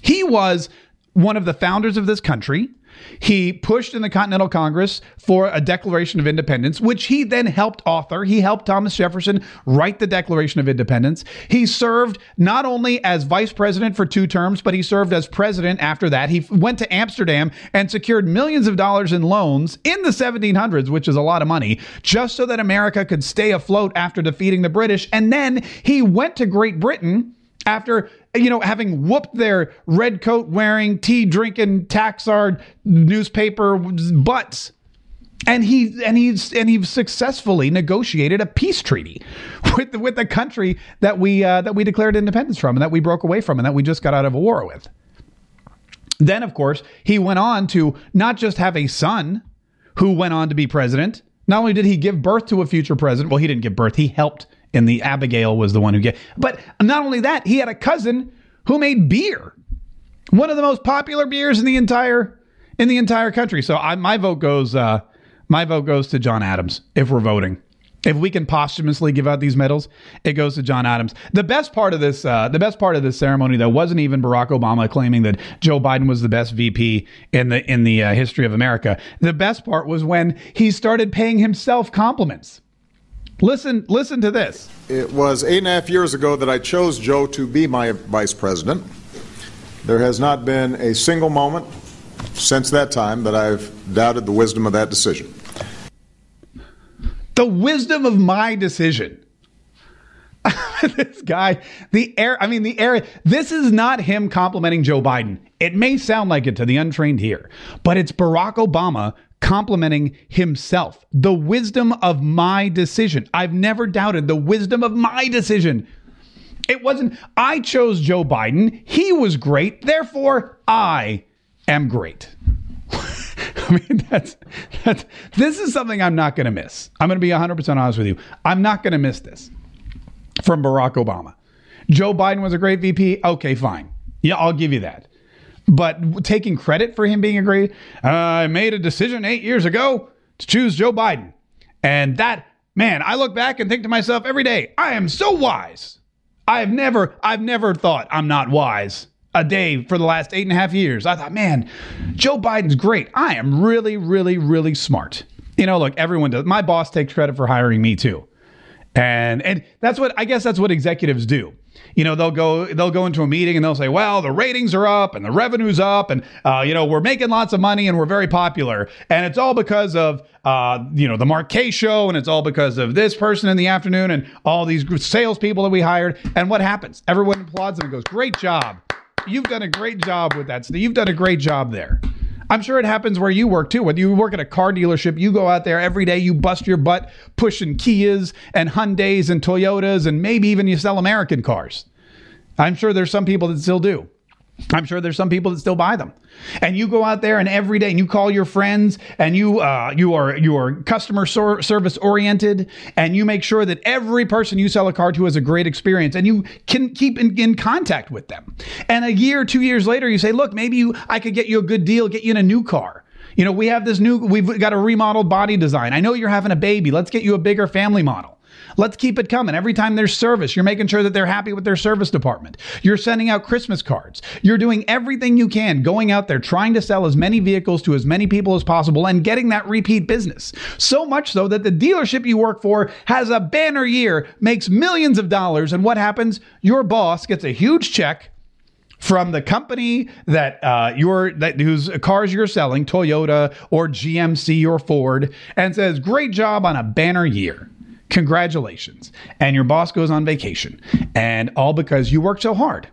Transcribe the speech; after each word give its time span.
He 0.01 0.23
was 0.23 0.69
one 1.13 1.35
of 1.37 1.45
the 1.45 1.53
founders 1.53 1.97
of 1.97 2.05
this 2.05 2.21
country. 2.21 2.69
He 3.19 3.53
pushed 3.53 3.93
in 3.93 4.01
the 4.01 4.09
Continental 4.09 4.49
Congress 4.49 5.01
for 5.17 5.49
a 5.51 5.61
Declaration 5.61 6.19
of 6.19 6.27
Independence, 6.27 6.79
which 6.81 7.05
he 7.05 7.23
then 7.23 7.45
helped 7.45 7.81
author. 7.85 8.23
He 8.23 8.41
helped 8.41 8.65
Thomas 8.65 8.95
Jefferson 8.95 9.43
write 9.65 9.99
the 9.99 10.07
Declaration 10.07 10.59
of 10.59 10.69
Independence. 10.69 11.23
He 11.49 11.65
served 11.65 12.17
not 12.37 12.65
only 12.65 13.03
as 13.03 13.23
vice 13.23 13.53
president 13.53 13.95
for 13.95 14.05
two 14.05 14.27
terms, 14.27 14.61
but 14.61 14.73
he 14.73 14.81
served 14.81 15.13
as 15.13 15.27
president 15.27 15.79
after 15.81 16.09
that. 16.09 16.29
He 16.29 16.45
went 16.49 16.79
to 16.79 16.93
Amsterdam 16.93 17.51
and 17.73 17.89
secured 17.89 18.27
millions 18.27 18.67
of 18.67 18.75
dollars 18.75 19.13
in 19.13 19.21
loans 19.23 19.77
in 19.83 20.01
the 20.03 20.09
1700s, 20.09 20.89
which 20.89 21.07
is 21.07 21.15
a 21.15 21.21
lot 21.21 21.41
of 21.41 21.47
money, 21.47 21.79
just 22.01 22.35
so 22.35 22.45
that 22.45 22.59
America 22.59 23.05
could 23.05 23.23
stay 23.23 23.51
afloat 23.51 23.91
after 23.95 24.21
defeating 24.21 24.61
the 24.61 24.69
British. 24.69 25.07
And 25.13 25.31
then 25.31 25.63
he 25.83 26.01
went 26.01 26.35
to 26.37 26.45
Great 26.45 26.79
Britain 26.79 27.35
after 27.65 28.09
you 28.35 28.49
know 28.49 28.59
having 28.59 29.07
whooped 29.07 29.33
their 29.35 29.71
red 29.85 30.21
coat 30.21 30.47
wearing 30.47 30.99
tea 30.99 31.25
drinking 31.25 31.85
taxard 31.87 32.61
newspaper 32.85 33.77
butts 33.77 34.71
and 35.47 35.63
he 35.63 36.03
and 36.03 36.17
he's 36.17 36.53
and 36.53 36.69
he 36.69 36.83
successfully 36.83 37.69
negotiated 37.69 38.41
a 38.41 38.45
peace 38.45 38.81
treaty 38.81 39.21
with 39.77 39.91
the, 39.91 39.99
with 39.99 40.15
the 40.15 40.25
country 40.25 40.77
that 40.99 41.19
we 41.19 41.43
uh, 41.43 41.61
that 41.61 41.75
we 41.75 41.83
declared 41.83 42.15
independence 42.15 42.57
from 42.57 42.75
and 42.75 42.81
that 42.81 42.91
we 42.91 42.99
broke 42.99 43.23
away 43.23 43.41
from 43.41 43.59
and 43.59 43.65
that 43.65 43.73
we 43.73 43.83
just 43.83 44.01
got 44.01 44.13
out 44.13 44.25
of 44.25 44.33
a 44.33 44.39
war 44.39 44.65
with. 44.65 44.87
Then, 46.21 46.43
of 46.43 46.53
course, 46.53 46.83
he 47.05 47.17
went 47.17 47.39
on 47.39 47.65
to 47.67 47.95
not 48.13 48.35
just 48.35 48.57
have 48.57 48.75
a 48.75 48.87
son 48.87 49.41
who 49.95 50.13
went 50.13 50.33
on 50.33 50.49
to 50.49 50.55
be 50.55 50.67
president. 50.67 51.21
Not 51.47 51.59
only 51.59 51.71
did 51.71 51.85
he 51.85 51.95
give 51.95 52.21
birth 52.21 52.45
to 52.47 52.61
a 52.61 52.65
future 52.65 52.95
president, 52.95 53.31
well, 53.31 53.37
he 53.37 53.47
didn't 53.47 53.63
give 53.63 53.75
birth; 53.75 53.95
he 53.95 54.07
helped 54.07 54.45
and 54.73 54.87
the 54.87 55.01
Abigail 55.01 55.57
was 55.57 55.73
the 55.73 55.81
one 55.81 55.93
who 55.93 55.99
get. 55.99 56.17
But 56.37 56.59
not 56.81 57.03
only 57.05 57.21
that, 57.21 57.47
he 57.47 57.57
had 57.57 57.69
a 57.69 57.75
cousin 57.75 58.31
who 58.67 58.77
made 58.79 59.09
beer, 59.09 59.53
one 60.29 60.49
of 60.49 60.55
the 60.55 60.61
most 60.61 60.83
popular 60.83 61.25
beers 61.25 61.59
in 61.59 61.65
the 61.65 61.75
entire 61.75 62.39
in 62.77 62.87
the 62.87 62.97
entire 62.97 63.31
country. 63.31 63.61
So 63.61 63.77
I, 63.77 63.95
my 63.95 64.17
vote 64.17 64.35
goes 64.35 64.75
uh, 64.75 65.01
my 65.47 65.65
vote 65.65 65.83
goes 65.83 66.07
to 66.09 66.19
John 66.19 66.43
Adams 66.43 66.81
if 66.95 67.09
we're 67.09 67.19
voting. 67.19 67.61
If 68.05 68.15
we 68.15 68.29
can 68.29 68.45
posthumously 68.45 69.11
give 69.11 69.27
out 69.27 69.41
these 69.41 69.57
medals, 69.57 69.89
it 70.23 70.33
goes 70.33 70.55
to 70.55 70.63
John 70.63 70.85
Adams. 70.85 71.13
The 71.33 71.43
best 71.43 71.73
part 71.73 71.93
of 71.93 71.99
this, 71.99 72.23
uh, 72.23 72.47
the 72.47 72.59
best 72.59 72.79
part 72.79 72.95
of 72.95 73.03
this 73.03 73.17
ceremony, 73.17 73.57
though, 73.57 73.67
wasn't 73.67 73.99
even 73.99 74.21
Barack 74.21 74.49
Obama 74.49 74.89
claiming 74.89 75.23
that 75.23 75.37
Joe 75.59 75.81
Biden 75.81 76.07
was 76.07 76.21
the 76.21 76.29
best 76.29 76.53
VP 76.53 77.05
in 77.33 77.49
the 77.49 77.69
in 77.69 77.83
the 77.83 78.03
uh, 78.03 78.13
history 78.13 78.45
of 78.45 78.53
America. 78.53 78.97
The 79.19 79.33
best 79.33 79.65
part 79.65 79.85
was 79.85 80.05
when 80.05 80.39
he 80.53 80.71
started 80.71 81.11
paying 81.11 81.39
himself 81.39 81.91
compliments. 81.91 82.61
Listen, 83.41 83.85
listen 83.87 84.19
to 84.21 84.31
this. 84.31 84.69
It 84.89 85.11
was 85.13 85.43
eight 85.43 85.59
and 85.59 85.67
a 85.67 85.71
half 85.71 85.89
years 85.89 86.13
ago 86.13 86.35
that 86.35 86.49
I 86.49 86.59
chose 86.59 86.99
Joe 86.99 87.25
to 87.27 87.47
be 87.47 87.67
my 87.67 87.93
vice 87.93 88.33
president. 88.33 88.83
There 89.85 89.99
has 89.99 90.19
not 90.19 90.43
been 90.43 90.75
a 90.75 90.93
single 90.93 91.29
moment 91.29 91.65
since 92.33 92.69
that 92.71 92.91
time 92.91 93.23
that 93.23 93.35
I've 93.35 93.71
doubted 93.93 94.25
the 94.25 94.31
wisdom 94.31 94.65
of 94.65 94.73
that 94.73 94.89
decision. 94.89 95.33
The 97.35 97.45
wisdom 97.45 98.05
of 98.05 98.17
my 98.17 98.55
decision. 98.55 99.23
this 100.95 101.21
guy, 101.21 101.61
the 101.91 102.17
air, 102.17 102.41
I 102.41 102.47
mean, 102.47 102.63
the 102.63 102.77
air, 102.77 103.05
this 103.23 103.51
is 103.51 103.71
not 103.71 104.01
him 104.01 104.29
complimenting 104.29 104.83
Joe 104.83 105.01
Biden. 105.01 105.39
It 105.59 105.75
may 105.75 105.97
sound 105.97 106.29
like 106.29 106.47
it 106.47 106.55
to 106.57 106.65
the 106.65 106.77
untrained 106.77 107.19
here, 107.19 107.49
but 107.83 107.97
it's 107.97 108.11
Barack 108.11 108.55
Obama 108.55 109.13
complimenting 109.41 110.15
himself. 110.27 111.05
The 111.11 111.33
wisdom 111.33 111.93
of 112.01 112.21
my 112.21 112.69
decision. 112.69 113.27
I've 113.33 113.53
never 113.53 113.87
doubted 113.87 114.27
the 114.27 114.35
wisdom 114.35 114.83
of 114.83 114.93
my 114.93 115.27
decision. 115.27 115.87
It 116.67 116.83
wasn't, 116.83 117.17
I 117.35 117.61
chose 117.61 117.99
Joe 117.99 118.23
Biden. 118.23 118.83
He 118.85 119.11
was 119.11 119.37
great. 119.37 119.85
Therefore, 119.85 120.59
I 120.67 121.23
am 121.67 121.87
great. 121.87 122.29
I 122.91 123.71
mean, 123.71 124.05
that's, 124.09 124.37
that's, 124.83 125.05
this 125.35 125.59
is 125.59 125.73
something 125.73 126.01
I'm 126.01 126.15
not 126.15 126.35
going 126.35 126.45
to 126.45 126.51
miss. 126.51 126.91
I'm 126.99 127.07
going 127.07 127.17
to 127.17 127.21
be 127.21 127.29
100% 127.29 127.77
honest 127.77 127.97
with 127.97 128.07
you. 128.07 128.17
I'm 128.45 128.61
not 128.61 128.83
going 128.83 128.93
to 128.93 128.99
miss 128.99 129.19
this 129.19 129.49
from 130.43 130.63
Barack 130.63 130.93
Obama. 130.93 131.33
Joe 131.89 132.13
Biden 132.13 132.41
was 132.41 132.53
a 132.53 132.57
great 132.57 132.81
VP. 132.81 133.21
Okay, 133.23 133.55
fine. 133.55 133.91
Yeah, 134.21 134.35
I'll 134.35 134.53
give 134.53 134.71
you 134.71 134.81
that. 134.81 135.07
But 135.69 136.23
taking 136.23 136.57
credit 136.57 136.95
for 136.95 137.05
him 137.05 137.21
being 137.21 137.37
a 137.37 137.41
great, 137.43 137.71
uh, 138.03 138.07
I 138.09 138.47
made 138.47 138.73
a 138.73 138.79
decision 138.79 139.23
eight 139.23 139.43
years 139.43 139.65
ago 139.65 140.09
to 140.39 140.47
choose 140.47 140.75
Joe 140.75 140.91
Biden. 140.91 141.33
And 141.83 142.17
that, 142.17 142.47
man, 142.75 143.01
I 143.05 143.15
look 143.15 143.35
back 143.35 143.59
and 143.59 143.69
think 143.69 143.83
to 143.83 143.89
myself 143.89 144.25
every 144.25 144.43
day, 144.43 144.73
I 144.77 144.93
am 144.93 145.07
so 145.07 145.31
wise. 145.31 145.99
I've 146.47 146.71
never, 146.71 147.15
I've 147.21 147.41
never 147.41 147.75
thought 147.75 148.07
I'm 148.09 148.27
not 148.27 148.49
wise 148.49 149.07
a 149.35 149.43
day 149.43 149.83
for 149.83 149.97
the 149.97 150.05
last 150.05 150.33
eight 150.33 150.41
and 150.41 150.51
a 150.51 150.55
half 150.55 150.73
years. 150.73 151.05
I 151.05 151.15
thought, 151.15 151.31
man, 151.31 151.69
Joe 152.15 152.39
Biden's 152.39 152.75
great. 152.75 153.09
I 153.13 153.35
am 153.35 153.61
really, 153.61 153.97
really, 153.97 154.37
really 154.37 154.73
smart. 154.73 155.23
You 155.57 155.67
know, 155.67 155.77
look, 155.77 155.93
everyone 155.97 156.31
does. 156.31 156.45
My 156.45 156.61
boss 156.61 156.89
takes 156.89 157.13
credit 157.13 157.35
for 157.35 157.45
hiring 157.45 157.81
me 157.81 157.95
too. 157.95 158.27
And 158.95 159.43
and 159.43 159.63
that's 159.81 159.99
what 159.99 160.13
I 160.17 160.25
guess 160.25 160.43
that's 160.43 160.59
what 160.59 160.71
executives 160.71 161.27
do. 161.27 161.53
You 161.95 162.03
know, 162.03 162.15
they'll 162.15 162.31
go 162.31 162.65
they'll 162.65 162.91
go 162.91 163.05
into 163.05 163.21
a 163.23 163.27
meeting 163.27 163.55
and 163.55 163.63
they'll 163.63 163.75
say, 163.75 163.89
"Well, 163.89 164.21
the 164.21 164.31
ratings 164.31 164.73
are 164.73 164.87
up 164.87 165.15
and 165.15 165.23
the 165.23 165.31
revenue's 165.31 165.79
up, 165.79 166.09
and 166.09 166.23
uh, 166.45 166.63
you 166.65 166.73
know 166.73 166.85
we're 166.85 167.01
making 167.01 167.29
lots 167.29 167.53
of 167.53 167.59
money 167.59 167.87
and 167.87 167.97
we're 167.97 168.05
very 168.05 168.27
popular, 168.27 168.89
and 169.09 169.25
it's 169.25 169.37
all 169.37 169.53
because 169.53 169.95
of 169.95 170.21
uh, 170.45 170.83
you 170.93 171.07
know 171.07 171.17
the 171.17 171.25
Mark 171.25 171.49
Kaye 171.49 171.71
show, 171.71 172.09
and 172.09 172.17
it's 172.17 172.27
all 172.27 172.41
because 172.41 172.77
of 172.77 172.95
this 172.95 173.15
person 173.15 173.49
in 173.49 173.57
the 173.57 173.67
afternoon 173.67 174.11
and 174.11 174.27
all 174.45 174.65
these 174.65 174.85
salespeople 175.03 175.63
that 175.63 175.69
we 175.69 175.81
hired." 175.81 176.17
And 176.35 176.49
what 176.49 176.61
happens? 176.61 177.03
Everyone 177.07 177.41
applauds 177.41 177.79
them 177.79 177.85
and 177.85 177.91
goes, 177.91 178.03
"Great 178.05 178.37
job! 178.37 178.77
You've 179.27 179.45
done 179.45 179.61
a 179.61 179.67
great 179.67 180.03
job 180.03 180.33
with 180.35 180.47
that. 180.47 180.69
You've 180.69 180.93
done 180.93 181.07
a 181.07 181.13
great 181.13 181.39
job 181.39 181.71
there." 181.71 182.01
I'm 182.49 182.61
sure 182.63 182.79
it 182.79 182.85
happens 182.85 183.19
where 183.19 183.29
you 183.29 183.47
work 183.47 183.69
too. 183.69 183.83
When 183.83 183.97
you 183.97 184.13
work 184.13 184.33
at 184.33 184.39
a 184.39 184.45
car 184.45 184.73
dealership, 184.73 185.19
you 185.19 185.31
go 185.31 185.47
out 185.47 185.65
there 185.65 185.79
every 185.79 186.03
day, 186.03 186.17
you 186.17 186.33
bust 186.33 186.65
your 186.65 186.77
butt 186.77 187.11
pushing 187.35 187.77
Kias 187.77 188.33
and 188.53 188.69
Hyundais 188.69 189.29
and 189.29 189.41
Toyotas, 189.41 190.07
and 190.07 190.21
maybe 190.21 190.47
even 190.47 190.67
you 190.67 190.77
sell 190.77 190.97
American 190.97 191.43
cars. 191.43 191.85
I'm 192.57 192.75
sure 192.75 192.91
there's 192.91 193.11
some 193.11 193.25
people 193.25 193.47
that 193.49 193.59
still 193.59 193.79
do. 193.79 194.09
I'm 194.73 194.85
sure 194.85 195.01
there's 195.01 195.17
some 195.17 195.29
people 195.29 195.51
that 195.51 195.59
still 195.59 195.75
buy 195.75 195.95
them. 195.95 196.13
And 196.61 196.77
you 196.77 196.87
go 196.87 197.03
out 197.03 197.21
there 197.21 197.39
and 197.39 197.49
every 197.49 197.79
day 197.79 197.89
and 197.89 197.99
you 197.99 198.05
call 198.05 198.31
your 198.31 198.45
friends 198.45 198.97
and 199.17 199.35
you 199.35 199.59
uh, 199.59 199.93
you 199.95 200.13
are 200.13 200.37
you 200.37 200.55
are 200.55 200.75
customer 200.83 201.25
sor- 201.25 201.61
service 201.61 201.97
oriented 201.97 202.69
and 202.95 203.15
you 203.15 203.25
make 203.25 203.43
sure 203.43 203.65
that 203.65 203.79
every 203.83 204.25
person 204.25 204.57
you 204.57 204.69
sell 204.69 204.87
a 204.87 204.93
car 204.93 205.11
to 205.11 205.25
has 205.25 205.35
a 205.35 205.41
great 205.41 205.67
experience 205.67 206.15
and 206.15 206.25
you 206.25 206.43
can 206.67 206.93
keep 206.93 207.19
in, 207.19 207.37
in 207.37 207.55
contact 207.55 208.11
with 208.11 208.27
them. 208.27 208.55
And 208.87 209.05
a 209.05 209.11
year, 209.11 209.45
two 209.45 209.61
years 209.61 209.87
later, 209.87 210.07
you 210.09 210.17
say, 210.17 210.31
look, 210.31 210.53
maybe 210.53 210.77
you, 210.77 210.95
I 211.09 211.19
could 211.19 211.33
get 211.33 211.47
you 211.47 211.59
a 211.59 211.63
good 211.63 211.85
deal, 211.85 212.07
get 212.07 212.23
you 212.23 212.31
in 212.31 212.37
a 212.37 212.43
new 212.43 212.63
car. 212.63 213.03
You 213.35 213.45
know, 213.45 213.51
we 213.51 213.67
have 213.67 213.85
this 213.85 213.99
new, 213.99 214.17
we've 214.17 214.59
got 214.59 214.73
a 214.73 214.77
remodeled 214.77 215.29
body 215.29 215.55
design. 215.55 215.93
I 215.93 215.99
know 215.99 216.13
you're 216.13 216.29
having 216.29 216.51
a 216.51 216.57
baby. 216.57 216.91
Let's 216.91 217.09
get 217.09 217.23
you 217.23 217.35
a 217.35 217.37
bigger 217.37 217.67
family 217.67 218.03
model. 218.03 218.38
Let's 218.77 218.97
keep 218.97 219.19
it 219.19 219.29
coming. 219.29 219.55
Every 219.55 219.73
time 219.73 219.95
there's 219.95 220.15
service, 220.15 220.55
you're 220.55 220.63
making 220.63 220.87
sure 220.87 221.03
that 221.03 221.13
they're 221.13 221.25
happy 221.25 221.53
with 221.53 221.63
their 221.63 221.75
service 221.75 222.09
department. 222.09 222.57
You're 222.81 222.97
sending 222.97 223.29
out 223.29 223.43
Christmas 223.43 223.81
cards. 223.81 224.21
You're 224.41 224.57
doing 224.57 224.85
everything 224.87 225.37
you 225.37 225.47
can, 225.47 225.81
going 225.81 226.11
out 226.11 226.27
there 226.27 226.39
trying 226.39 226.73
to 226.73 226.81
sell 226.81 227.05
as 227.05 227.15
many 227.15 227.39
vehicles 227.39 227.81
to 227.83 227.95
as 227.95 228.05
many 228.05 228.27
people 228.27 228.55
as 228.55 228.63
possible 228.63 229.07
and 229.07 229.23
getting 229.23 229.49
that 229.49 229.67
repeat 229.67 230.07
business. 230.07 230.53
So 230.77 231.05
much 231.05 231.31
so 231.31 231.47
that 231.47 231.63
the 231.63 231.71
dealership 231.71 232.25
you 232.25 232.37
work 232.37 232.61
for 232.61 232.91
has 233.05 233.29
a 233.29 233.39
banner 233.39 233.85
year, 233.85 234.27
makes 234.39 234.69
millions 234.69 235.17
of 235.17 235.29
dollars, 235.29 235.73
and 235.73 235.83
what 235.83 235.97
happens? 235.97 236.39
Your 236.61 236.83
boss 236.83 237.25
gets 237.25 237.43
a 237.43 237.51
huge 237.51 237.91
check 237.91 238.29
from 238.99 239.31
the 239.31 239.41
company 239.41 240.09
that 240.25 240.63
uh, 240.63 240.93
you're 240.95 241.31
that 241.33 241.59
whose 241.59 241.89
cars 242.01 242.33
you're 242.33 242.47
selling, 242.47 242.85
Toyota 242.85 243.53
or 243.71 243.87
GMC 243.87 244.67
or 244.69 244.77
Ford, 244.77 245.33
and 245.55 245.73
says, 245.73 245.99
"Great 245.99 246.31
job 246.31 246.65
on 246.65 246.75
a 246.75 246.83
banner 246.83 247.25
year." 247.25 247.69
Congratulations. 248.09 249.11
And 249.39 249.55
your 249.55 249.63
boss 249.63 249.91
goes 249.91 250.09
on 250.09 250.25
vacation. 250.25 250.81
And 251.15 251.51
all 251.55 251.73
because 251.73 252.11
you 252.11 252.21
worked 252.21 252.41
so 252.41 252.53
hard. 252.53 252.87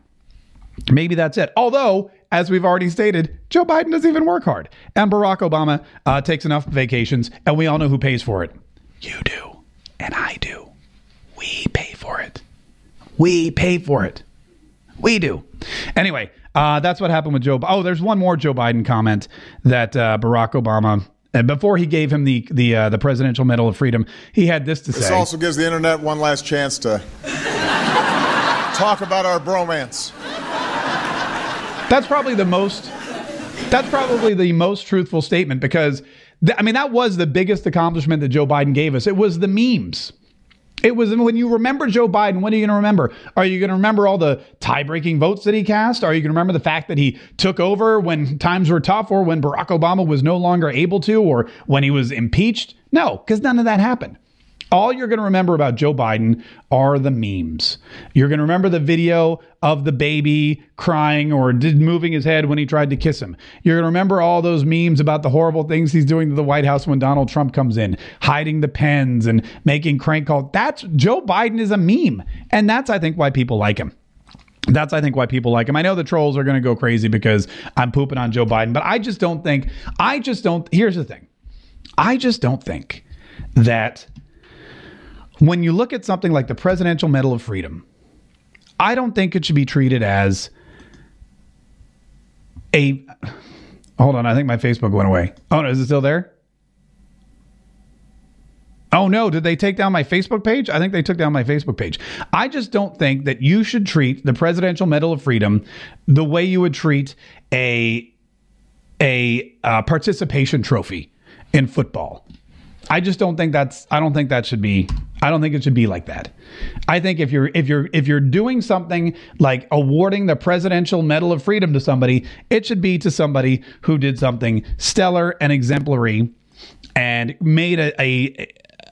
Maybe 0.90 1.14
that's 1.14 1.38
it. 1.38 1.52
Although, 1.56 2.10
as 2.30 2.50
we've 2.50 2.64
already 2.64 2.90
stated, 2.90 3.38
Joe 3.50 3.64
Biden 3.64 3.90
doesn't 3.90 4.08
even 4.08 4.26
work 4.26 4.44
hard. 4.44 4.68
And 4.94 5.10
Barack 5.10 5.38
Obama 5.38 5.84
uh, 6.04 6.20
takes 6.20 6.44
enough 6.44 6.66
vacations. 6.66 7.30
And 7.46 7.56
we 7.56 7.66
all 7.66 7.78
know 7.78 7.88
who 7.88 7.98
pays 7.98 8.22
for 8.22 8.44
it. 8.44 8.52
You 9.00 9.16
do. 9.24 9.58
And 9.98 10.14
I 10.14 10.36
do. 10.40 10.68
We 11.36 11.64
pay 11.72 11.92
for 11.94 12.20
it. 12.20 12.42
We 13.18 13.50
pay 13.50 13.78
for 13.78 14.04
it. 14.04 14.22
We 14.98 15.18
do. 15.18 15.44
Anyway, 15.94 16.30
uh, 16.54 16.80
that's 16.80 17.00
what 17.00 17.10
happened 17.10 17.34
with 17.34 17.42
Joe. 17.42 17.58
Oh, 17.62 17.82
there's 17.82 18.02
one 18.02 18.18
more 18.18 18.36
Joe 18.36 18.54
Biden 18.54 18.84
comment 18.84 19.28
that 19.64 19.96
uh, 19.96 20.18
Barack 20.20 20.52
Obama 20.52 21.06
and 21.36 21.46
before 21.46 21.76
he 21.76 21.86
gave 21.86 22.12
him 22.12 22.24
the 22.24 22.46
the 22.50 22.74
uh, 22.74 22.88
the 22.88 22.98
Presidential 22.98 23.44
Medal 23.44 23.68
of 23.68 23.76
Freedom, 23.76 24.06
he 24.32 24.46
had 24.46 24.64
this 24.64 24.80
to 24.80 24.92
This 24.92 24.96
say. 24.96 25.00
This 25.02 25.10
also 25.10 25.36
gives 25.36 25.56
the 25.56 25.64
internet 25.64 26.00
one 26.00 26.18
last 26.18 26.44
chance 26.44 26.78
to 26.78 27.02
talk 28.74 29.00
about 29.00 29.26
our 29.26 29.38
bromance. 29.38 30.12
That's 31.88 32.06
probably 32.06 32.34
the 32.34 32.44
most. 32.44 32.90
That's 33.70 33.88
probably 33.88 34.34
the 34.34 34.52
most 34.52 34.86
truthful 34.86 35.22
statement 35.22 35.60
because 35.60 36.02
th- 36.44 36.56
I 36.58 36.62
mean 36.62 36.74
that 36.74 36.90
was 36.90 37.16
the 37.16 37.26
biggest 37.26 37.66
accomplishment 37.66 38.20
that 38.22 38.28
Joe 38.28 38.46
Biden 38.46 38.74
gave 38.74 38.94
us. 38.94 39.06
It 39.06 39.16
was 39.16 39.38
the 39.38 39.48
memes. 39.48 40.12
It 40.86 40.94
was 40.94 41.12
when 41.16 41.36
you 41.36 41.48
remember 41.48 41.88
Joe 41.88 42.08
Biden, 42.08 42.42
what 42.42 42.52
are 42.52 42.56
you 42.56 42.62
going 42.62 42.68
to 42.70 42.76
remember? 42.76 43.12
Are 43.36 43.44
you 43.44 43.58
going 43.58 43.70
to 43.70 43.74
remember 43.74 44.06
all 44.06 44.18
the 44.18 44.40
tie 44.60 44.84
breaking 44.84 45.18
votes 45.18 45.42
that 45.42 45.52
he 45.52 45.64
cast? 45.64 46.04
Are 46.04 46.14
you 46.14 46.20
going 46.20 46.28
to 46.28 46.38
remember 46.38 46.52
the 46.52 46.60
fact 46.60 46.86
that 46.86 46.96
he 46.96 47.18
took 47.38 47.58
over 47.58 47.98
when 47.98 48.38
times 48.38 48.70
were 48.70 48.78
tough 48.78 49.10
or 49.10 49.24
when 49.24 49.42
Barack 49.42 49.66
Obama 49.66 50.06
was 50.06 50.22
no 50.22 50.36
longer 50.36 50.70
able 50.70 51.00
to 51.00 51.20
or 51.20 51.48
when 51.66 51.82
he 51.82 51.90
was 51.90 52.12
impeached? 52.12 52.76
No, 52.92 53.16
because 53.16 53.40
none 53.40 53.58
of 53.58 53.64
that 53.64 53.80
happened. 53.80 54.16
All 54.72 54.92
you're 54.92 55.06
going 55.06 55.18
to 55.18 55.24
remember 55.24 55.54
about 55.54 55.76
Joe 55.76 55.94
Biden 55.94 56.42
are 56.72 56.98
the 56.98 57.10
memes. 57.10 57.78
You're 58.14 58.28
going 58.28 58.38
to 58.38 58.42
remember 58.42 58.68
the 58.68 58.80
video 58.80 59.40
of 59.62 59.84
the 59.84 59.92
baby 59.92 60.62
crying 60.76 61.32
or 61.32 61.52
did 61.52 61.80
moving 61.80 62.12
his 62.12 62.24
head 62.24 62.46
when 62.46 62.58
he 62.58 62.66
tried 62.66 62.90
to 62.90 62.96
kiss 62.96 63.22
him. 63.22 63.36
You're 63.62 63.76
going 63.76 63.84
to 63.84 63.86
remember 63.86 64.20
all 64.20 64.42
those 64.42 64.64
memes 64.64 64.98
about 64.98 65.22
the 65.22 65.30
horrible 65.30 65.62
things 65.62 65.92
he's 65.92 66.04
doing 66.04 66.30
to 66.30 66.34
the 66.34 66.42
White 66.42 66.64
House 66.64 66.86
when 66.86 66.98
Donald 66.98 67.28
Trump 67.28 67.54
comes 67.54 67.76
in, 67.76 67.96
hiding 68.20 68.60
the 68.60 68.68
pens 68.68 69.26
and 69.26 69.44
making 69.64 69.98
crank 69.98 70.26
calls. 70.26 70.50
That's 70.52 70.82
Joe 70.96 71.20
Biden 71.20 71.60
is 71.60 71.70
a 71.70 71.76
meme. 71.76 72.24
And 72.50 72.68
that's, 72.68 72.90
I 72.90 72.98
think, 72.98 73.16
why 73.16 73.30
people 73.30 73.58
like 73.58 73.78
him. 73.78 73.96
That's, 74.66 74.92
I 74.92 75.00
think, 75.00 75.14
why 75.14 75.26
people 75.26 75.52
like 75.52 75.68
him. 75.68 75.76
I 75.76 75.82
know 75.82 75.94
the 75.94 76.02
trolls 76.02 76.36
are 76.36 76.42
going 76.42 76.56
to 76.56 76.60
go 76.60 76.74
crazy 76.74 77.06
because 77.06 77.46
I'm 77.76 77.92
pooping 77.92 78.18
on 78.18 78.32
Joe 78.32 78.44
Biden, 78.44 78.72
but 78.72 78.82
I 78.82 78.98
just 78.98 79.20
don't 79.20 79.44
think, 79.44 79.68
I 80.00 80.18
just 80.18 80.42
don't, 80.42 80.68
here's 80.72 80.96
the 80.96 81.04
thing. 81.04 81.28
I 81.96 82.16
just 82.16 82.42
don't 82.42 82.62
think 82.62 83.04
that 83.54 84.06
when 85.38 85.62
you 85.62 85.72
look 85.72 85.92
at 85.92 86.04
something 86.04 86.32
like 86.32 86.46
the 86.46 86.54
Presidential 86.54 87.08
Medal 87.08 87.32
of 87.32 87.42
Freedom, 87.42 87.86
I 88.78 88.94
don't 88.94 89.14
think 89.14 89.34
it 89.34 89.44
should 89.44 89.56
be 89.56 89.66
treated 89.66 90.02
as 90.02 90.50
a. 92.74 93.04
Hold 93.98 94.16
on, 94.16 94.26
I 94.26 94.34
think 94.34 94.46
my 94.46 94.56
Facebook 94.56 94.90
went 94.90 95.08
away. 95.08 95.32
Oh 95.50 95.62
no, 95.62 95.68
is 95.68 95.80
it 95.80 95.86
still 95.86 96.00
there? 96.00 96.32
Oh 98.92 99.08
no, 99.08 99.30
did 99.30 99.42
they 99.42 99.56
take 99.56 99.76
down 99.76 99.92
my 99.92 100.04
Facebook 100.04 100.44
page? 100.44 100.70
I 100.70 100.78
think 100.78 100.92
they 100.92 101.02
took 101.02 101.16
down 101.16 101.32
my 101.32 101.44
Facebook 101.44 101.76
page. 101.76 101.98
I 102.32 102.48
just 102.48 102.70
don't 102.70 102.96
think 102.98 103.24
that 103.24 103.42
you 103.42 103.64
should 103.64 103.86
treat 103.86 104.24
the 104.24 104.32
Presidential 104.32 104.86
Medal 104.86 105.12
of 105.12 105.22
Freedom 105.22 105.64
the 106.06 106.24
way 106.24 106.44
you 106.44 106.60
would 106.60 106.74
treat 106.74 107.14
a 107.52 108.10
a 109.00 109.54
uh, 109.64 109.82
participation 109.82 110.62
trophy 110.62 111.12
in 111.52 111.66
football. 111.66 112.26
I 112.88 113.00
just 113.00 113.18
don't 113.18 113.36
think 113.36 113.52
that's 113.52 113.86
I 113.90 114.00
don't 114.00 114.14
think 114.14 114.28
that 114.30 114.46
should 114.46 114.62
be 114.62 114.88
I 115.22 115.30
don't 115.30 115.40
think 115.40 115.54
it 115.54 115.64
should 115.64 115.74
be 115.74 115.86
like 115.86 116.06
that. 116.06 116.30
I 116.88 117.00
think 117.00 117.20
if 117.20 117.32
you're 117.32 117.50
if 117.54 117.68
you're 117.68 117.88
if 117.92 118.06
you're 118.06 118.20
doing 118.20 118.60
something 118.60 119.16
like 119.38 119.66
awarding 119.70 120.26
the 120.26 120.36
Presidential 120.36 121.02
Medal 121.02 121.32
of 121.32 121.42
Freedom 121.42 121.72
to 121.72 121.80
somebody, 121.80 122.24
it 122.50 122.66
should 122.66 122.80
be 122.80 122.98
to 122.98 123.10
somebody 123.10 123.62
who 123.82 123.98
did 123.98 124.18
something 124.18 124.64
stellar 124.76 125.34
and 125.40 125.52
exemplary 125.52 126.32
and 126.94 127.36
made 127.40 127.78
a, 127.78 128.00
a 128.00 128.46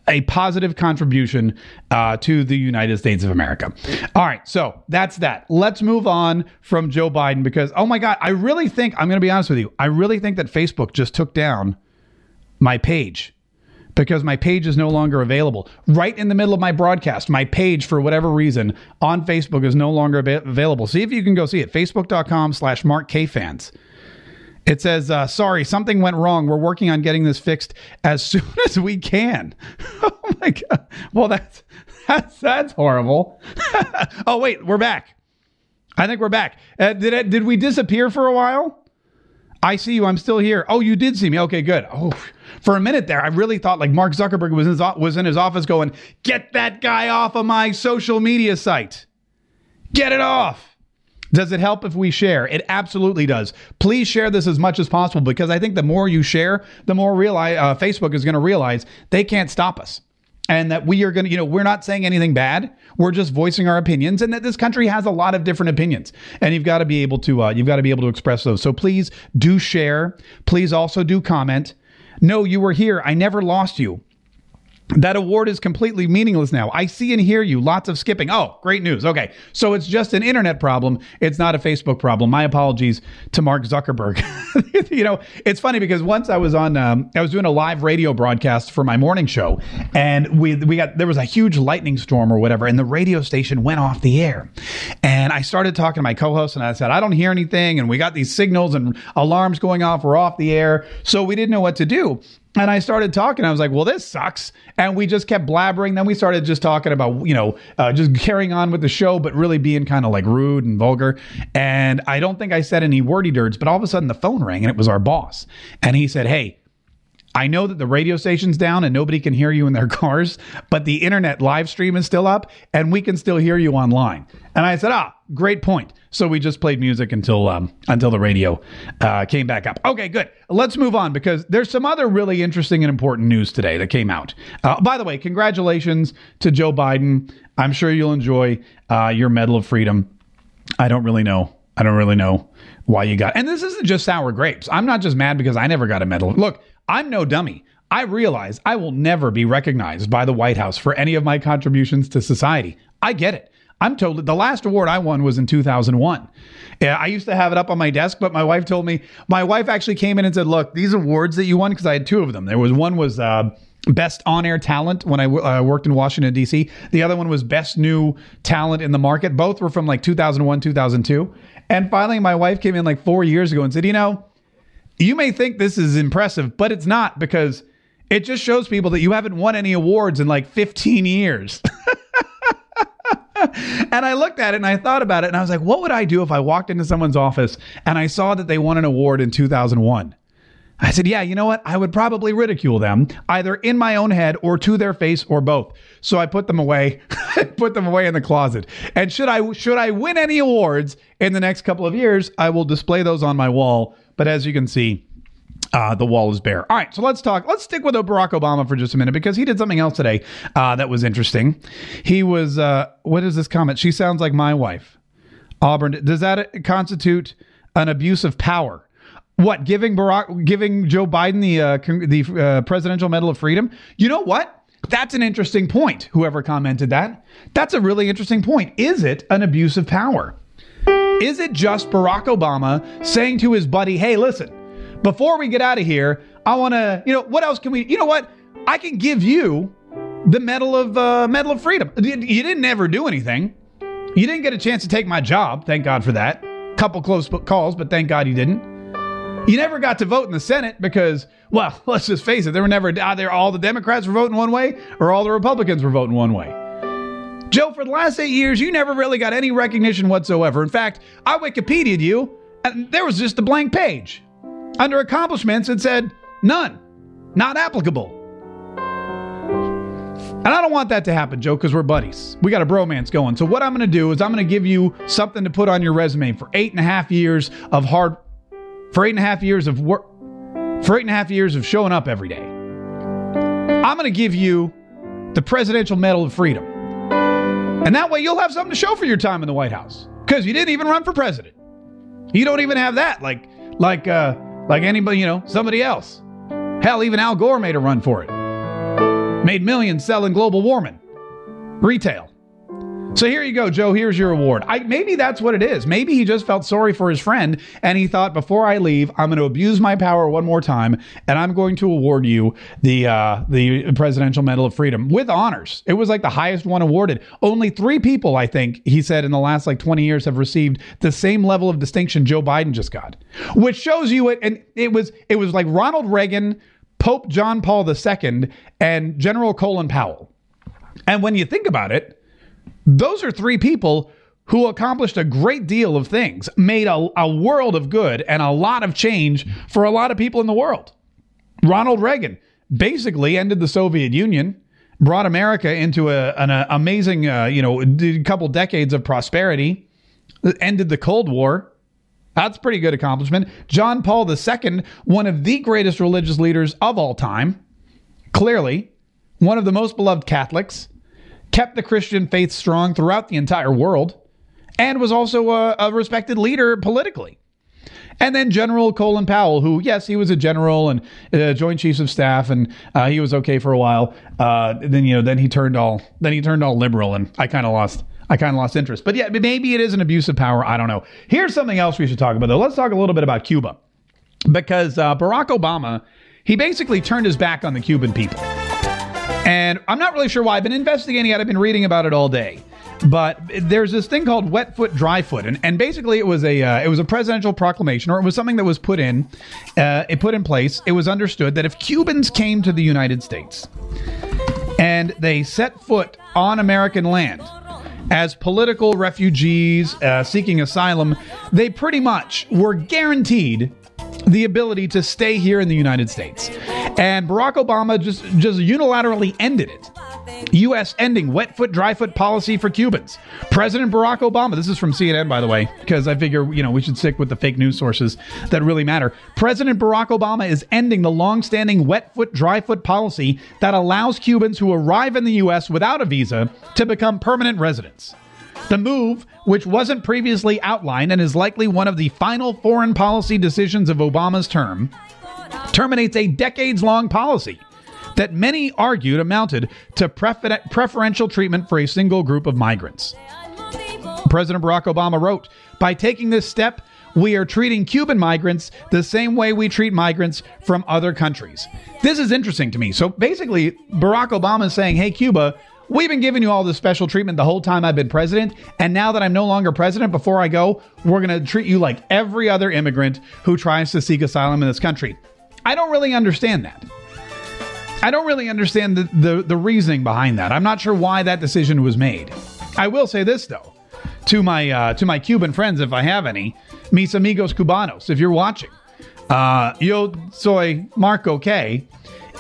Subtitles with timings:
[0.07, 1.57] a positive contribution
[1.91, 3.73] uh, to the United States of America.
[4.15, 5.47] All right, so that's that.
[5.49, 9.17] Let's move on from Joe Biden because, oh my God, I really think, I'm going
[9.17, 11.77] to be honest with you, I really think that Facebook just took down
[12.61, 13.35] my page
[13.95, 15.69] because my page is no longer available.
[15.87, 19.75] Right in the middle of my broadcast, my page, for whatever reason, on Facebook is
[19.75, 20.87] no longer available.
[20.87, 21.73] See if you can go see it.
[21.73, 23.73] Facebook.com slash Mark Kaye fans.
[24.67, 26.47] It says, uh, sorry, something went wrong.
[26.47, 29.55] We're working on getting this fixed as soon as we can.
[30.03, 30.87] oh my God.
[31.13, 31.63] Well, that's,
[32.09, 33.41] that's, that's horrible.
[34.27, 35.17] oh, wait, we're back.
[35.97, 36.59] I think we're back.
[36.79, 38.85] Uh, did did we disappear for a while?
[39.63, 40.07] I see you.
[40.07, 40.67] I'm still here.
[40.69, 41.39] Oh, you did see me.
[41.41, 41.87] Okay, good.
[41.93, 42.13] Oh,
[42.61, 45.27] for a minute there, I really thought like Mark Zuckerberg was in his, was in
[45.27, 49.07] his office going, "Get that guy off of my social media site.
[49.93, 50.75] Get it off."
[51.35, 52.47] Does it help if we share?
[52.47, 53.53] It absolutely does.
[53.81, 56.95] Please share this as much as possible because I think the more you share, the
[56.95, 60.01] more realize uh, Facebook is going to realize they can't stop us.
[60.49, 62.71] And that we are going to, you know, we're not saying anything bad.
[62.99, 66.13] We're just voicing our opinions, and that this country has a lot of different opinions,
[66.43, 68.45] and you've got to be able to, uh, you've got to be able to express
[68.45, 68.61] those.
[68.61, 70.19] So please do share.
[70.45, 71.73] Please also do comment.
[72.21, 73.03] No, you were here.
[73.05, 74.01] I never lost you.
[74.89, 76.71] That award is completely meaningless now.
[76.75, 77.59] I see and hear you.
[77.59, 78.31] Lots of skipping.
[78.31, 79.05] Oh, great news.
[79.05, 79.33] Okay.
[79.55, 80.99] So it's just an internet problem.
[81.21, 82.29] It's not a Facebook problem.
[82.29, 83.01] My apologies
[83.33, 84.23] to Mark Zuckerberg.
[84.91, 87.83] you know, it's funny because once I was on, um, I was doing a live
[87.83, 89.59] radio broadcast for my morning show
[89.95, 93.23] and we, we got, there was a huge lightning storm or whatever, and the radio
[93.23, 94.51] station went off the air.
[95.03, 97.79] And I started talking to my co host and I said, I don't hear anything.
[97.79, 100.05] And we got these signals and alarms going off.
[100.05, 100.87] We're off the air.
[101.05, 102.21] So we didn't know what to do.
[102.57, 103.45] And I started talking.
[103.45, 104.53] I was like, well, this sucks.
[104.79, 105.97] And we just kept blabbering.
[105.97, 109.19] Then we started just talking about, you know, uh, just carrying on with the show,
[109.19, 111.19] but really being kind of like rude and vulgar.
[111.55, 114.15] And I don't think I said any wordy dirts, but all of a sudden the
[114.15, 115.47] phone rang and it was our boss.
[115.83, 116.59] And he said, hey,
[117.35, 120.39] I know that the radio station's down and nobody can hear you in their cars,
[120.71, 124.27] but the internet live stream is still up and we can still hear you online.
[124.55, 125.93] And I said, ah, great point.
[126.11, 128.61] So we just played music until um, until the radio
[129.01, 129.81] uh, came back up.
[129.85, 130.31] Okay, good.
[130.49, 134.11] Let's move on because there's some other really interesting and important news today that came
[134.11, 134.33] out.
[134.63, 137.33] Uh, by the way, congratulations to Joe Biden.
[137.59, 140.09] I'm sure you'll enjoy uh, your Medal of Freedom.
[140.79, 141.55] I don't really know.
[141.77, 142.49] I don't really know
[142.85, 143.37] why you got.
[143.37, 144.69] And this isn't just sour grapes.
[144.71, 146.33] I'm not just mad because I never got a medal.
[146.33, 147.65] Look, I'm no dummy.
[147.91, 151.39] I realize I will never be recognized by the White House for any of my
[151.39, 152.77] contributions to society.
[153.03, 153.51] I get it.
[153.81, 156.29] I'm told the last award I won was in 2001.
[156.81, 159.03] Yeah, I used to have it up on my desk, but my wife told me
[159.29, 161.93] my wife actually came in and said, "Look, these awards that you won because I
[161.93, 162.47] had two of them.
[162.47, 163.51] There was one was uh,
[163.89, 166.71] best on-air talent when I w- uh, worked in Washington D.C.
[166.93, 169.37] The other one was best new talent in the market.
[169.37, 171.35] Both were from like 2001, 2002.
[171.69, 174.25] And finally, my wife came in like four years ago and said, "You know."
[174.99, 177.63] You may think this is impressive, but it's not because
[178.11, 181.61] it just shows people that you haven't won any awards in like 15 years.
[183.37, 185.81] and I looked at it and I thought about it and I was like, what
[185.81, 188.79] would I do if I walked into someone's office and I saw that they won
[188.79, 190.15] an award in 2001?
[190.81, 191.63] I said, yeah, you know what?
[191.65, 195.41] I would probably ridicule them either in my own head or to their face or
[195.41, 195.73] both.
[196.01, 197.01] So I put them away,
[197.57, 198.67] put them away in the closet.
[198.95, 202.51] And should I should I win any awards in the next couple of years, I
[202.51, 205.07] will display those on my wall but as you can see,
[205.73, 206.71] uh, the wall is bare.
[206.71, 207.47] All right, so let's talk.
[207.47, 210.23] Let's stick with Barack Obama for just a minute because he did something else today
[210.55, 211.61] uh, that was interesting.
[212.05, 213.79] He was, uh, what is this comment?
[213.79, 214.99] She sounds like my wife.
[215.61, 217.35] Auburn, does that constitute
[217.75, 218.89] an abuse of power?
[219.37, 223.71] What giving Barack, giving Joe Biden the uh, the uh, Presidential Medal of Freedom?
[223.97, 224.63] You know what?
[224.91, 226.05] That's an interesting point.
[226.13, 228.75] Whoever commented that, that's a really interesting point.
[228.77, 230.37] Is it an abuse of power?
[231.23, 234.53] Is it just Barack Obama saying to his buddy, hey, listen,
[235.03, 237.85] before we get out of here, I want to, you know, what else can we,
[237.85, 238.31] you know what?
[238.67, 239.75] I can give you
[240.27, 241.91] the Medal of uh, Medal of Freedom.
[241.97, 243.55] You didn't ever do anything.
[243.81, 245.67] You didn't get a chance to take my job.
[245.67, 246.45] Thank God for that.
[246.77, 248.63] Couple close calls, but thank God you didn't.
[249.47, 252.63] You never got to vote in the Senate because, well, let's just face it, there
[252.63, 255.91] were never either all the Democrats were voting one way or all the Republicans were
[255.91, 256.64] voting one way.
[257.51, 260.63] Joe, for the last eight years, you never really got any recognition whatsoever.
[260.63, 264.23] In fact, I Wikipedia'd you, and there was just a blank page.
[264.79, 266.11] Under accomplishments, it said
[266.43, 266.81] none,
[267.35, 268.21] not applicable.
[270.45, 272.37] And I don't want that to happen, Joe, because we're buddies.
[272.43, 273.37] We got a bromance going.
[273.37, 275.69] So, what I'm going to do is I'm going to give you something to put
[275.69, 278.17] on your resume for eight and a half years of hard,
[278.93, 280.05] for eight and a half years of work,
[280.85, 282.43] for eight and a half years of showing up every day.
[282.43, 284.73] I'm going to give you
[285.33, 286.74] the Presidential Medal of Freedom.
[287.85, 290.09] And that way you'll have something to show for your time in the White House
[290.25, 291.55] because you didn't even run for president.
[292.33, 294.35] You don't even have that like like uh
[294.69, 296.23] like anybody, you know, somebody else.
[296.83, 299.45] Hell, even Al Gore made a run for it.
[299.45, 300.99] Made millions selling global warming.
[301.83, 302.31] Retail.
[303.15, 303.93] So here you go, Joe.
[303.93, 304.65] Here's your award.
[304.67, 305.87] I, maybe that's what it is.
[305.87, 309.29] Maybe he just felt sorry for his friend and he thought, before I leave, I'm
[309.29, 313.07] going to abuse my power one more time and I'm going to award you the
[313.07, 315.85] uh, the Presidential Medal of Freedom with honors.
[315.87, 317.23] It was like the highest one awarded.
[317.41, 320.81] Only three people, I think, he said, in the last like 20 years have received
[320.99, 323.15] the same level of distinction Joe Biden just got,
[323.55, 324.41] which shows you it.
[324.43, 326.61] And it was it was like Ronald Reagan,
[326.99, 328.51] Pope John Paul II,
[328.81, 330.33] and General Colin Powell.
[331.07, 332.21] And when you think about it
[332.87, 334.11] those are three people
[334.47, 338.51] who accomplished a great deal of things, made a, a, world of good and a
[338.51, 340.93] lot of change for a lot of people in the world.
[341.63, 342.37] Ronald Reagan
[342.75, 344.61] basically ended the Soviet Union,
[345.01, 347.83] brought America into a, an a, amazing, uh, you know,
[348.25, 349.89] couple decades of prosperity,
[350.61, 351.73] ended the Cold War.
[352.35, 353.49] That's pretty good accomplishment.
[353.69, 357.65] John Paul II, one of the greatest religious leaders of all time,
[358.33, 358.91] clearly
[359.39, 360.89] one of the most beloved Catholics
[361.53, 364.21] kept the Christian faith strong throughout the entire world,
[364.79, 367.39] and was also a, a respected leader politically.
[368.21, 371.01] And then General Colin Powell, who, yes, he was a general and
[371.33, 374.15] uh, Joint Chiefs of Staff, and uh, he was okay for a while.
[374.39, 377.49] Uh, then you know, then he turned all, then he turned all liberal, and I
[377.49, 379.05] kind of lost, I kind of lost interest.
[379.05, 380.65] But yeah, maybe it is an abuse of power.
[380.65, 381.03] I don't know.
[381.29, 382.59] Here's something else we should talk about, though.
[382.59, 383.77] Let's talk a little bit about Cuba,
[384.51, 386.03] because uh, Barack Obama,
[386.45, 388.39] he basically turned his back on the Cuban people.
[389.45, 390.57] And I'm not really sure why.
[390.57, 391.41] I've been investigating it.
[391.41, 392.63] I've been reading about it all day.
[393.07, 396.63] But there's this thing called wet foot, dry foot, and, and basically it was a
[396.63, 399.29] uh, it was a presidential proclamation, or it was something that was put in,
[399.77, 400.81] uh, it put in place.
[400.87, 403.69] It was understood that if Cubans came to the United States
[404.79, 407.43] and they set foot on American land
[408.11, 411.17] as political refugees uh, seeking asylum,
[411.53, 413.73] they pretty much were guaranteed
[414.27, 416.51] the ability to stay here in the United States.
[416.97, 419.91] And Barack Obama just, just unilaterally ended it.
[420.53, 420.95] U.S.
[420.99, 423.19] ending wet foot, dry foot policy for Cubans.
[423.51, 426.71] President Barack Obama, this is from CNN, by the way, because I figure, you know,
[426.71, 428.17] we should stick with the fake news sources
[428.51, 429.13] that really matter.
[429.37, 434.59] President Barack Obama is ending the long-standing wet foot, dry foot policy that allows Cubans
[434.59, 435.69] who arrive in the U.S.
[435.69, 438.15] without a visa to become permanent residents.
[438.69, 443.37] The move, which wasn't previously outlined and is likely one of the final foreign policy
[443.37, 444.91] decisions of Obama's term,
[445.73, 447.59] terminates a decades long policy
[448.17, 453.15] that many argued amounted to prefer- preferential treatment for a single group of migrants.
[454.31, 456.81] President Barack Obama wrote By taking this step,
[457.15, 461.67] we are treating Cuban migrants the same way we treat migrants from other countries.
[462.03, 462.93] This is interesting to me.
[462.93, 465.55] So basically, Barack Obama is saying, Hey, Cuba,
[465.91, 468.95] We've been giving you all this special treatment the whole time I've been president, and
[468.95, 472.03] now that I'm no longer president, before I go, we're going to treat you like
[472.09, 475.15] every other immigrant who tries to seek asylum in this country.
[475.65, 476.85] I don't really understand that.
[478.03, 480.53] I don't really understand the, the, the reasoning behind that.
[480.53, 482.33] I'm not sure why that decision was made.
[482.77, 483.73] I will say this though,
[484.27, 486.55] to my uh, to my Cuban friends, if I have any,
[486.93, 488.71] mis amigos cubanos, if you're watching,
[489.31, 491.87] uh, yo soy Marco K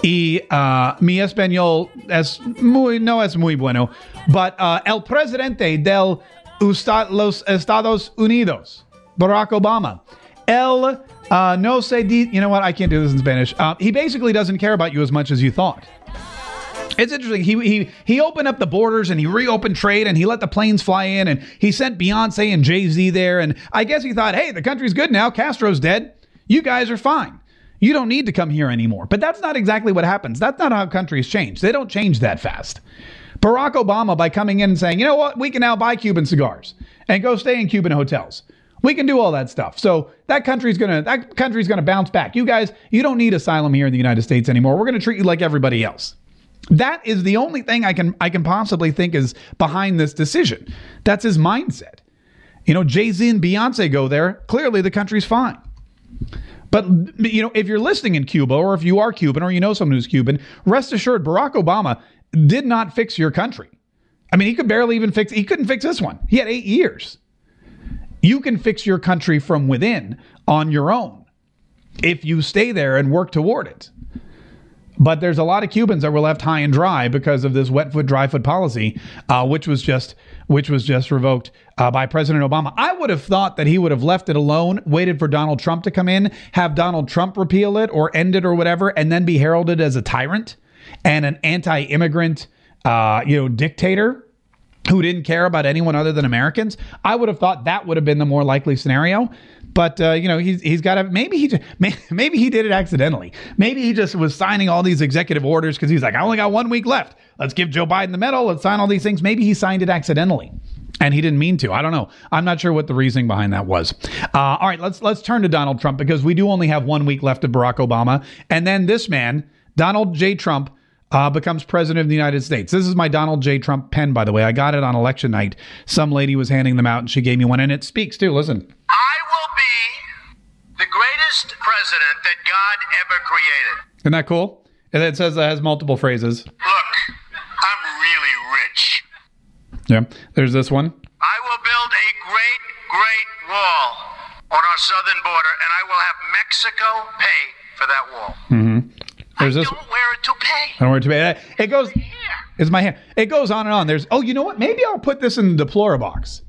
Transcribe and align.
y 0.02 0.40
uh, 0.50 0.96
mi 1.00 1.16
español 1.18 1.88
es 2.10 2.40
muy, 2.60 2.98
no 2.98 3.20
es 3.20 3.36
muy 3.36 3.54
bueno, 3.54 3.90
but 4.28 4.54
uh, 4.58 4.80
el 4.84 5.00
presidente 5.00 5.82
del 5.82 6.22
los 6.60 7.42
Estados 7.46 8.10
Unidos, 8.16 8.84
Barack 9.18 9.50
Obama, 9.50 10.00
el 10.48 11.04
uh, 11.30 11.56
no 11.56 11.78
sé, 11.78 12.06
di- 12.06 12.28
you 12.32 12.40
know 12.40 12.48
what, 12.48 12.62
I 12.62 12.72
can't 12.72 12.90
do 12.90 13.00
this 13.02 13.12
in 13.12 13.18
Spanish. 13.18 13.54
Uh, 13.58 13.74
he 13.80 13.90
basically 13.90 14.32
doesn't 14.32 14.58
care 14.58 14.72
about 14.72 14.92
you 14.92 15.02
as 15.02 15.10
much 15.10 15.30
as 15.30 15.42
you 15.42 15.50
thought. 15.50 15.86
It's 16.96 17.12
interesting. 17.12 17.42
He, 17.42 17.60
he 17.60 17.90
he 18.04 18.20
opened 18.20 18.46
up 18.46 18.58
the 18.58 18.66
borders 18.66 19.10
and 19.10 19.18
he 19.18 19.26
reopened 19.26 19.74
trade 19.74 20.06
and 20.06 20.16
he 20.16 20.26
let 20.26 20.40
the 20.40 20.46
planes 20.46 20.80
fly 20.80 21.04
in 21.04 21.26
and 21.26 21.42
he 21.58 21.72
sent 21.72 21.98
Beyonce 21.98 22.52
and 22.52 22.62
Jay 22.62 22.88
Z 22.88 23.10
there. 23.10 23.40
And 23.40 23.56
I 23.72 23.82
guess 23.84 24.04
he 24.04 24.12
thought, 24.12 24.34
hey, 24.36 24.52
the 24.52 24.62
country's 24.62 24.94
good 24.94 25.10
now. 25.10 25.30
Castro's 25.30 25.80
dead. 25.80 26.14
You 26.46 26.62
guys 26.62 26.90
are 26.90 26.96
fine. 26.96 27.40
You 27.80 27.92
don't 27.92 28.08
need 28.08 28.26
to 28.26 28.32
come 28.32 28.48
here 28.48 28.70
anymore. 28.70 29.06
But 29.06 29.20
that's 29.20 29.40
not 29.40 29.56
exactly 29.56 29.92
what 29.92 30.04
happens. 30.04 30.38
That's 30.38 30.58
not 30.58 30.70
how 30.70 30.86
countries 30.86 31.26
change. 31.28 31.60
They 31.60 31.72
don't 31.72 31.90
change 31.90 32.20
that 32.20 32.38
fast. 32.38 32.80
Barack 33.40 33.72
Obama, 33.72 34.16
by 34.16 34.28
coming 34.28 34.60
in 34.60 34.70
and 34.70 34.78
saying, 34.78 34.98
you 35.00 35.04
know 35.04 35.16
what, 35.16 35.38
we 35.38 35.50
can 35.50 35.60
now 35.60 35.74
buy 35.74 35.96
Cuban 35.96 36.24
cigars 36.24 36.74
and 37.08 37.22
go 37.22 37.34
stay 37.36 37.60
in 37.60 37.68
Cuban 37.68 37.92
hotels. 37.92 38.42
We 38.84 38.92
can 38.92 39.06
do 39.06 39.18
all 39.18 39.32
that 39.32 39.48
stuff. 39.48 39.78
So 39.78 40.10
that 40.26 40.44
country's 40.44 40.76
gonna 40.76 41.00
that 41.00 41.36
country's 41.36 41.66
gonna 41.66 41.80
bounce 41.80 42.10
back. 42.10 42.36
You 42.36 42.44
guys, 42.44 42.70
you 42.90 43.02
don't 43.02 43.16
need 43.16 43.32
asylum 43.32 43.72
here 43.72 43.86
in 43.86 43.92
the 43.92 43.98
United 43.98 44.20
States 44.20 44.46
anymore. 44.46 44.76
We're 44.76 44.84
gonna 44.84 45.00
treat 45.00 45.16
you 45.16 45.24
like 45.24 45.40
everybody 45.40 45.82
else. 45.82 46.16
That 46.68 47.00
is 47.06 47.22
the 47.22 47.38
only 47.38 47.62
thing 47.62 47.86
I 47.86 47.94
can 47.94 48.14
I 48.20 48.28
can 48.28 48.44
possibly 48.44 48.92
think 48.92 49.14
is 49.14 49.34
behind 49.56 49.98
this 49.98 50.12
decision. 50.12 50.68
That's 51.04 51.22
his 51.24 51.38
mindset. 51.38 52.00
You 52.66 52.74
know, 52.74 52.84
Jay 52.84 53.10
Z 53.10 53.26
and 53.26 53.40
Beyonce 53.40 53.90
go 53.90 54.06
there. 54.06 54.42
Clearly, 54.48 54.82
the 54.82 54.90
country's 54.90 55.24
fine. 55.24 55.56
But 56.70 56.84
you 57.18 57.40
know, 57.40 57.52
if 57.54 57.66
you're 57.66 57.78
listening 57.78 58.16
in 58.16 58.24
Cuba, 58.24 58.52
or 58.52 58.74
if 58.74 58.84
you 58.84 58.98
are 58.98 59.14
Cuban, 59.14 59.42
or 59.42 59.50
you 59.50 59.60
know 59.60 59.72
someone 59.72 59.96
who's 59.96 60.06
Cuban, 60.06 60.38
rest 60.66 60.92
assured, 60.92 61.24
Barack 61.24 61.54
Obama 61.54 62.02
did 62.46 62.66
not 62.66 62.94
fix 62.94 63.18
your 63.18 63.30
country. 63.30 63.70
I 64.30 64.36
mean, 64.36 64.46
he 64.46 64.54
could 64.54 64.68
barely 64.68 64.94
even 64.94 65.10
fix. 65.10 65.32
He 65.32 65.42
couldn't 65.42 65.68
fix 65.68 65.84
this 65.84 66.02
one. 66.02 66.18
He 66.28 66.36
had 66.36 66.48
eight 66.48 66.66
years. 66.66 67.16
You 68.24 68.40
can 68.40 68.56
fix 68.56 68.86
your 68.86 68.98
country 68.98 69.38
from 69.38 69.68
within 69.68 70.18
on 70.48 70.72
your 70.72 70.90
own 70.90 71.26
if 72.02 72.24
you 72.24 72.40
stay 72.40 72.72
there 72.72 72.96
and 72.96 73.10
work 73.10 73.30
toward 73.30 73.66
it. 73.66 73.90
But 74.98 75.20
there's 75.20 75.38
a 75.38 75.44
lot 75.44 75.62
of 75.62 75.70
Cubans 75.70 76.02
that 76.02 76.12
were 76.12 76.20
left 76.20 76.40
high 76.40 76.60
and 76.60 76.72
dry 76.72 77.08
because 77.08 77.44
of 77.44 77.52
this 77.52 77.68
wet 77.68 77.92
foot, 77.92 78.06
dry 78.06 78.26
foot 78.26 78.42
policy, 78.42 78.98
uh, 79.28 79.46
which 79.46 79.68
was 79.68 79.82
just 79.82 80.14
which 80.46 80.70
was 80.70 80.84
just 80.84 81.10
revoked 81.10 81.50
uh, 81.76 81.90
by 81.90 82.06
President 82.06 82.42
Obama. 82.48 82.72
I 82.76 82.94
would 82.94 83.10
have 83.10 83.22
thought 83.22 83.56
that 83.56 83.66
he 83.66 83.76
would 83.76 83.90
have 83.90 84.02
left 84.02 84.28
it 84.30 84.36
alone, 84.36 84.80
waited 84.86 85.18
for 85.18 85.28
Donald 85.28 85.58
Trump 85.58 85.82
to 85.82 85.90
come 85.90 86.08
in, 86.08 86.32
have 86.52 86.74
Donald 86.74 87.08
Trump 87.08 87.36
repeal 87.36 87.76
it 87.76 87.90
or 87.92 88.14
end 88.16 88.36
it 88.36 88.46
or 88.46 88.54
whatever, 88.54 88.88
and 88.90 89.12
then 89.12 89.24
be 89.24 89.38
heralded 89.38 89.80
as 89.80 89.96
a 89.96 90.02
tyrant. 90.02 90.56
and 91.04 91.24
an 91.24 91.38
anti-immigrant, 91.42 92.46
uh, 92.84 93.22
you 93.26 93.36
know, 93.36 93.48
dictator 93.48 94.24
who 94.88 95.02
didn't 95.02 95.24
care 95.24 95.46
about 95.46 95.66
anyone 95.66 95.96
other 95.96 96.12
than 96.12 96.24
Americans, 96.24 96.76
I 97.04 97.16
would 97.16 97.28
have 97.28 97.38
thought 97.38 97.64
that 97.64 97.86
would 97.86 97.96
have 97.96 98.04
been 98.04 98.18
the 98.18 98.26
more 98.26 98.44
likely 98.44 98.76
scenario. 98.76 99.30
But 99.72 100.00
uh, 100.00 100.12
you 100.12 100.28
know, 100.28 100.38
he's 100.38 100.60
he's 100.62 100.80
got 100.80 100.96
to 100.96 101.04
maybe 101.04 101.36
he 101.36 101.50
maybe 102.10 102.38
he 102.38 102.50
did 102.50 102.64
it 102.64 102.72
accidentally. 102.72 103.32
Maybe 103.56 103.82
he 103.82 103.92
just 103.92 104.14
was 104.14 104.34
signing 104.34 104.68
all 104.68 104.82
these 104.82 105.00
executive 105.00 105.44
orders 105.44 105.76
because 105.76 105.90
he's 105.90 106.02
like, 106.02 106.14
I 106.14 106.20
only 106.20 106.36
got 106.36 106.52
one 106.52 106.68
week 106.70 106.86
left. 106.86 107.18
Let's 107.38 107.54
give 107.54 107.70
Joe 107.70 107.86
Biden 107.86 108.12
the 108.12 108.18
medal. 108.18 108.44
Let's 108.44 108.62
sign 108.62 108.78
all 108.78 108.86
these 108.86 109.02
things. 109.02 109.22
Maybe 109.22 109.44
he 109.44 109.54
signed 109.54 109.82
it 109.82 109.88
accidentally 109.88 110.52
and 111.00 111.12
he 111.12 111.20
didn't 111.20 111.38
mean 111.38 111.56
to. 111.58 111.72
I 111.72 111.82
don't 111.82 111.92
know. 111.92 112.08
I'm 112.30 112.44
not 112.44 112.60
sure 112.60 112.72
what 112.72 112.86
the 112.86 112.94
reasoning 112.94 113.26
behind 113.26 113.52
that 113.52 113.66
was. 113.66 113.94
Uh, 114.32 114.38
all 114.60 114.68
right, 114.68 114.80
let's 114.80 115.02
let's 115.02 115.22
turn 115.22 115.42
to 115.42 115.48
Donald 115.48 115.80
Trump 115.80 115.98
because 115.98 116.22
we 116.22 116.34
do 116.34 116.48
only 116.48 116.68
have 116.68 116.84
one 116.84 117.04
week 117.04 117.22
left 117.22 117.44
of 117.44 117.50
Barack 117.50 117.76
Obama, 117.76 118.24
and 118.50 118.66
then 118.66 118.86
this 118.86 119.08
man, 119.08 119.48
Donald 119.76 120.14
J. 120.14 120.34
Trump. 120.34 120.70
Uh, 121.12 121.30
becomes 121.30 121.62
president 121.62 122.02
of 122.02 122.08
the 122.08 122.14
United 122.14 122.42
States. 122.42 122.72
This 122.72 122.86
is 122.86 122.96
my 122.96 123.06
Donald 123.06 123.40
J. 123.40 123.58
Trump 123.60 123.92
pen, 123.92 124.12
by 124.12 124.24
the 124.24 124.32
way. 124.32 124.42
I 124.42 124.50
got 124.50 124.74
it 124.74 124.82
on 124.82 124.96
election 124.96 125.30
night. 125.30 125.54
Some 125.86 126.10
lady 126.10 126.34
was 126.34 126.48
handing 126.48 126.74
them 126.74 126.86
out, 126.86 127.00
and 127.00 127.10
she 127.10 127.20
gave 127.20 127.38
me 127.38 127.44
one, 127.44 127.60
and 127.60 127.70
it 127.70 127.84
speaks 127.84 128.16
too. 128.16 128.32
Listen. 128.32 128.74
I 128.90 129.14
will 129.28 129.54
be 129.54 130.78
the 130.78 130.86
greatest 130.90 131.54
president 131.60 132.18
that 132.24 132.36
God 132.44 132.78
ever 133.04 133.20
created. 133.24 134.00
Isn't 134.00 134.12
that 134.12 134.26
cool? 134.26 134.66
And 134.92 135.02
it 135.02 135.16
says 135.16 135.36
it 135.36 135.40
has 135.40 135.60
multiple 135.60 135.96
phrases. 135.96 136.46
Look, 136.46 136.54
I'm 136.58 137.82
really 138.02 138.34
rich. 138.64 139.04
Yeah. 139.86 140.04
There's 140.34 140.52
this 140.52 140.70
one. 140.70 140.92
I 141.20 141.36
will 141.46 141.62
build 141.62 141.90
a 141.94 142.08
great, 142.26 142.62
great 142.90 143.50
wall 143.50 143.96
on 144.50 144.62
our 144.70 144.78
southern 144.78 145.20
border, 145.22 145.52
and 145.62 145.70
I 145.78 145.82
will 145.86 146.00
have 146.00 146.16
Mexico 146.32 146.86
pay 147.18 147.40
for 147.76 147.86
that 147.86 148.04
wall. 148.12 148.34
Mm-hmm. 148.50 148.88
There's 149.38 149.56
I 149.56 149.60
this. 149.60 149.70
don't 149.70 149.90
wear 149.90 150.12
it 150.14 150.22
to 150.24 150.32
pay. 150.40 150.64
I 150.78 150.80
don't 150.80 150.90
want 150.90 151.04
it 151.04 151.08
to 151.08 151.36
be. 151.56 151.62
It 151.62 151.66
goes. 151.68 151.90
It's 152.58 152.70
my 152.70 152.82
hand. 152.82 152.96
It 153.16 153.26
goes 153.26 153.50
on 153.50 153.66
and 153.66 153.74
on. 153.74 153.86
There's. 153.86 154.06
Oh, 154.10 154.22
you 154.22 154.34
know 154.34 154.42
what? 154.42 154.58
Maybe 154.58 154.84
I'll 154.84 154.98
put 154.98 155.20
this 155.20 155.38
in 155.38 155.56
the 155.56 155.64
Deplora 155.64 155.98
box. 155.98 156.42